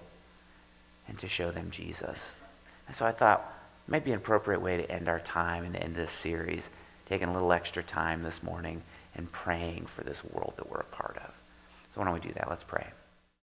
and 1.07 1.19
to 1.19 1.27
show 1.27 1.51
them 1.51 1.69
Jesus. 1.71 2.35
And 2.87 2.95
so 2.95 3.05
I 3.05 3.11
thought 3.11 3.53
it 3.87 3.91
might 3.91 4.05
be 4.05 4.11
an 4.11 4.17
appropriate 4.17 4.61
way 4.61 4.77
to 4.77 4.91
end 4.91 5.09
our 5.09 5.19
time 5.19 5.65
and 5.65 5.75
end 5.75 5.95
this 5.95 6.11
series, 6.11 6.69
taking 7.07 7.27
a 7.27 7.33
little 7.33 7.51
extra 7.51 7.83
time 7.83 8.23
this 8.23 8.41
morning 8.43 8.81
and 9.15 9.31
praying 9.31 9.87
for 9.87 10.03
this 10.03 10.23
world 10.23 10.53
that 10.57 10.69
we're 10.69 10.79
a 10.79 10.85
part 10.85 11.17
of. 11.17 11.33
So 11.93 11.99
why 11.99 12.05
don't 12.05 12.13
we 12.13 12.19
do 12.19 12.33
that? 12.33 12.49
Let's 12.49 12.63
pray. 12.63 12.87